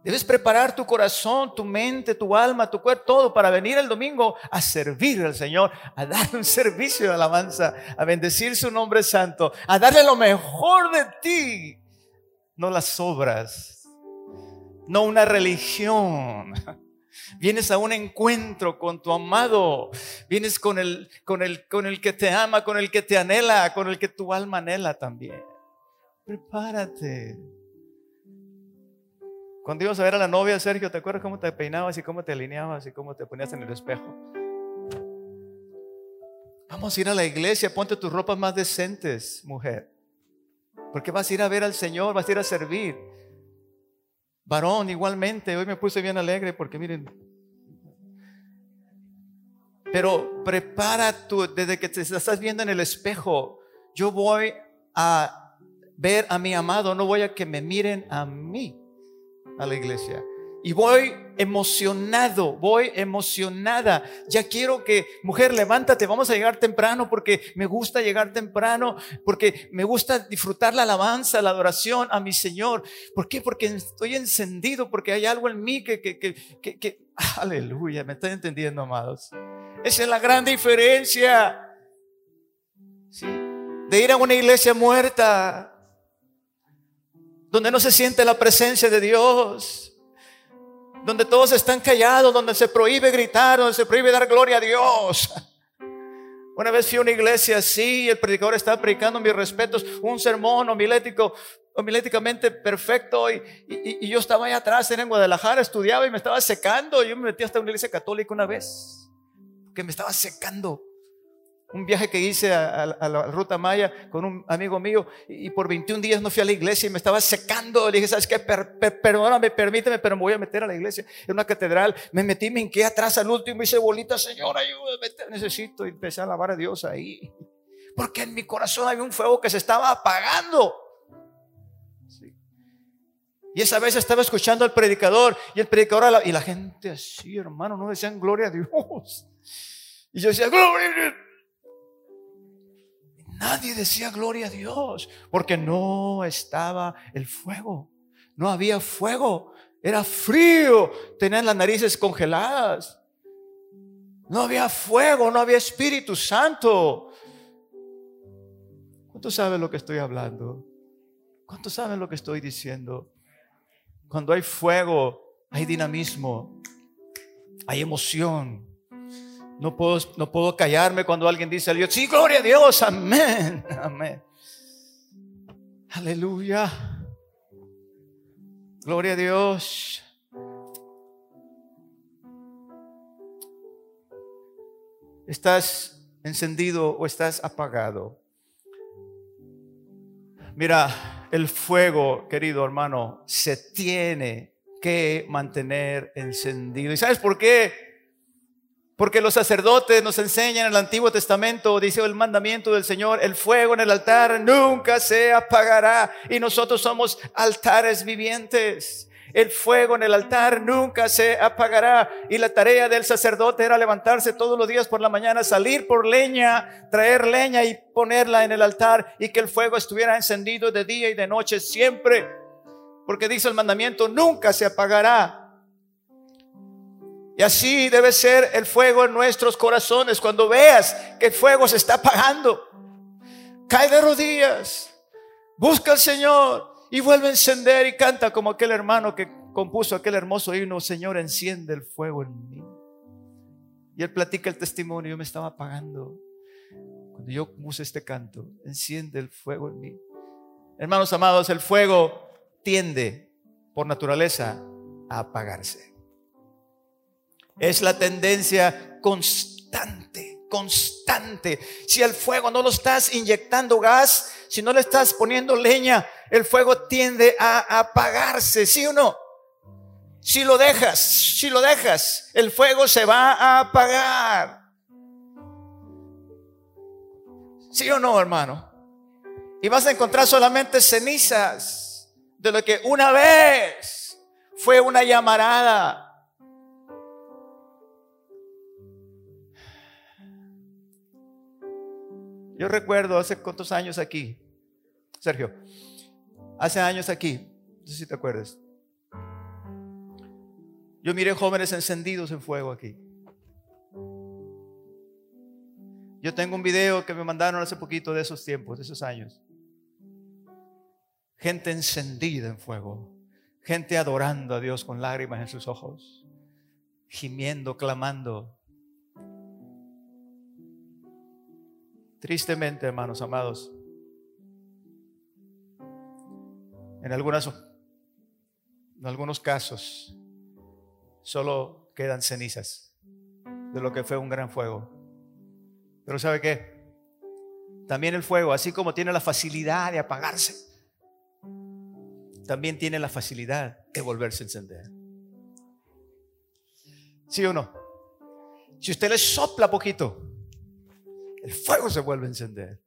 [0.02, 4.36] Debes preparar tu corazón, tu mente, tu alma, tu cuerpo, todo para venir el domingo
[4.50, 9.52] a servir al Señor, a dar un servicio de alabanza, a bendecir su nombre santo,
[9.66, 11.78] a darle lo mejor de ti,
[12.56, 13.88] no las obras,
[14.86, 16.52] no una religión
[17.38, 19.90] Vienes a un encuentro con tu amado.
[20.28, 23.72] Vienes con el, con el, con el que te ama, con el que te anhela,
[23.74, 25.42] con el que tu alma anhela también.
[26.24, 27.38] Prepárate.
[29.64, 32.22] Cuando ibas a ver a la novia, Sergio, ¿te acuerdas cómo te peinabas y cómo
[32.22, 34.14] te alineabas y cómo te ponías en el espejo?
[36.68, 39.90] Vamos a ir a la iglesia, ponte tus ropas más decentes, mujer.
[40.92, 42.94] Porque vas a ir a ver al Señor, vas a ir a servir.
[44.46, 47.10] Varón, igualmente, hoy me puse bien alegre porque miren.
[49.92, 53.60] Pero prepara tú, desde que te estás viendo en el espejo,
[53.94, 54.52] yo voy
[54.94, 55.56] a
[55.96, 58.78] ver a mi amado, no voy a que me miren a mí
[59.58, 60.22] a la iglesia.
[60.66, 64.02] Y voy emocionado, voy emocionada.
[64.30, 68.96] Ya quiero que, mujer, levántate, vamos a llegar temprano porque me gusta llegar temprano,
[69.26, 72.82] porque me gusta disfrutar la alabanza, la adoración a mi Señor.
[73.14, 73.42] ¿Por qué?
[73.42, 76.34] Porque estoy encendido, porque hay algo en mí que, que, que,
[76.78, 76.98] que,
[77.36, 79.28] aleluya, me estoy entendiendo, amados.
[79.84, 81.60] Esa es la gran diferencia.
[83.90, 85.78] De ir a una iglesia muerta
[87.50, 89.93] donde no se siente la presencia de Dios,
[91.04, 95.32] donde todos están callados, donde se prohíbe gritar, donde se prohíbe dar gloria a Dios.
[96.56, 100.68] Una vez fui a una iglesia así, el predicador estaba predicando mis respetos, un sermón
[100.68, 101.34] homilético,
[101.74, 107.02] homiléticamente perfecto, y, y, yo estaba ahí atrás, en Guadalajara, estudiaba y me estaba secando.
[107.02, 109.10] Yo me metí hasta una iglesia católica una vez,
[109.74, 110.80] que me estaba secando
[111.74, 116.00] un viaje que hice a, la ruta Maya con un amigo mío y, por 21
[116.00, 117.90] días no fui a la iglesia y me estaba secando.
[117.90, 118.38] Le dije, ¿sabes qué?
[118.38, 121.04] perdóname, permíteme, pero me voy a meter a la iglesia.
[121.26, 125.08] En una catedral me metí, me hinqué atrás al último y hice bolita, Señor, ayúdame,
[125.30, 125.84] necesito.
[125.84, 127.32] Y empecé a alabar a Dios ahí.
[127.96, 130.74] Porque en mi corazón había un fuego que se estaba apagando.
[133.56, 137.76] Y esa vez estaba escuchando al predicador y el predicador y la gente así, hermano,
[137.76, 139.26] no decían gloria a Dios.
[140.12, 141.14] Y yo decía, gloria a Dios.
[143.38, 147.90] Nadie decía gloria a Dios porque no estaba el fuego.
[148.36, 149.52] No había fuego.
[149.82, 150.90] Era frío.
[151.18, 153.00] Tenían las narices congeladas.
[154.28, 157.12] No había fuego, no había Espíritu Santo.
[159.08, 160.66] ¿Cuántos saben lo que estoy hablando?
[161.46, 163.12] ¿Cuántos saben lo que estoy diciendo?
[164.08, 166.60] Cuando hay fuego, hay dinamismo,
[167.66, 168.66] hay emoción,
[169.58, 173.64] no puedo, no puedo callarme cuando alguien dice a Dios, sí, gloria a Dios, amén,
[173.82, 174.22] amén.
[175.90, 176.70] Aleluya.
[178.84, 180.02] Gloria a Dios.
[185.26, 188.20] ¿Estás encendido o estás apagado?
[190.56, 196.92] Mira, el fuego, querido hermano, se tiene que mantener encendido.
[196.92, 197.83] ¿Y sabes por qué?
[198.96, 203.34] Porque los sacerdotes nos enseñan en el Antiguo Testamento, dice el mandamiento del Señor, el
[203.34, 209.08] fuego en el altar nunca se apagará y nosotros somos altares vivientes.
[209.32, 214.32] El fuego en el altar nunca se apagará y la tarea del sacerdote era levantarse
[214.32, 218.62] todos los días por la mañana, salir por leña, traer leña y ponerla en el
[218.62, 222.28] altar y que el fuego estuviera encendido de día y de noche siempre.
[223.06, 225.43] Porque dice el mandamiento, nunca se apagará
[227.36, 230.20] y así debe ser el fuego en nuestros corazones.
[230.20, 232.60] Cuando veas que el fuego se está apagando,
[233.68, 234.94] cae de rodillas,
[235.56, 240.14] busca al Señor y vuelve a encender y canta como aquel hermano que compuso aquel
[240.14, 242.62] hermoso himno, Señor, enciende el fuego en mí.
[243.96, 246.18] Y él platica el testimonio, yo me estaba apagando.
[247.12, 249.96] Cuando yo puse este canto, enciende el fuego en mí.
[250.78, 252.28] Hermanos amados, el fuego
[252.64, 253.32] tiende
[253.72, 254.60] por naturaleza
[255.08, 255.93] a apagarse.
[257.58, 261.58] Es la tendencia constante, constante.
[261.86, 266.44] Si el fuego no lo estás inyectando gas, si no le estás poniendo leña, el
[266.44, 269.16] fuego tiende a apagarse, ¿sí o no?
[270.20, 274.62] Si lo dejas, si lo dejas, el fuego se va a apagar.
[277.70, 278.72] ¿Sí o no, hermano?
[279.60, 284.18] Y vas a encontrar solamente cenizas de lo que una vez
[284.56, 286.13] fue una llamarada,
[292.64, 294.38] Yo recuerdo hace cuántos años aquí,
[295.20, 295.52] Sergio,
[296.58, 297.46] hace años aquí,
[297.82, 298.58] no sé si te acuerdas.
[301.02, 302.96] Yo miré jóvenes encendidos en fuego aquí.
[306.22, 309.42] Yo tengo un video que me mandaron hace poquito de esos tiempos, de esos años.
[311.36, 313.14] Gente encendida en fuego.
[313.60, 316.24] Gente adorando a Dios con lágrimas en sus ojos.
[317.08, 318.58] Gimiendo, clamando.
[322.24, 323.70] Tristemente, hermanos amados,
[327.02, 327.46] en algunas
[328.98, 330.16] En algunos casos
[331.20, 332.96] solo quedan cenizas
[333.74, 334.90] de lo que fue un gran fuego.
[336.06, 336.94] Pero ¿sabe qué?
[337.86, 340.54] También el fuego, así como tiene la facilidad de apagarse,
[342.46, 344.90] también tiene la facilidad de volverse a encender.
[347.28, 347.70] ¿Sí o no?
[348.80, 350.33] Si usted le sopla poquito,
[351.44, 352.82] el fuego se vuelve a encender.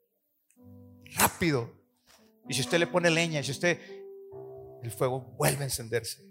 [1.15, 1.71] Rápido.
[2.49, 3.79] Y si usted le pone leña, si usted,
[4.81, 6.26] el fuego vuelve a encenderse.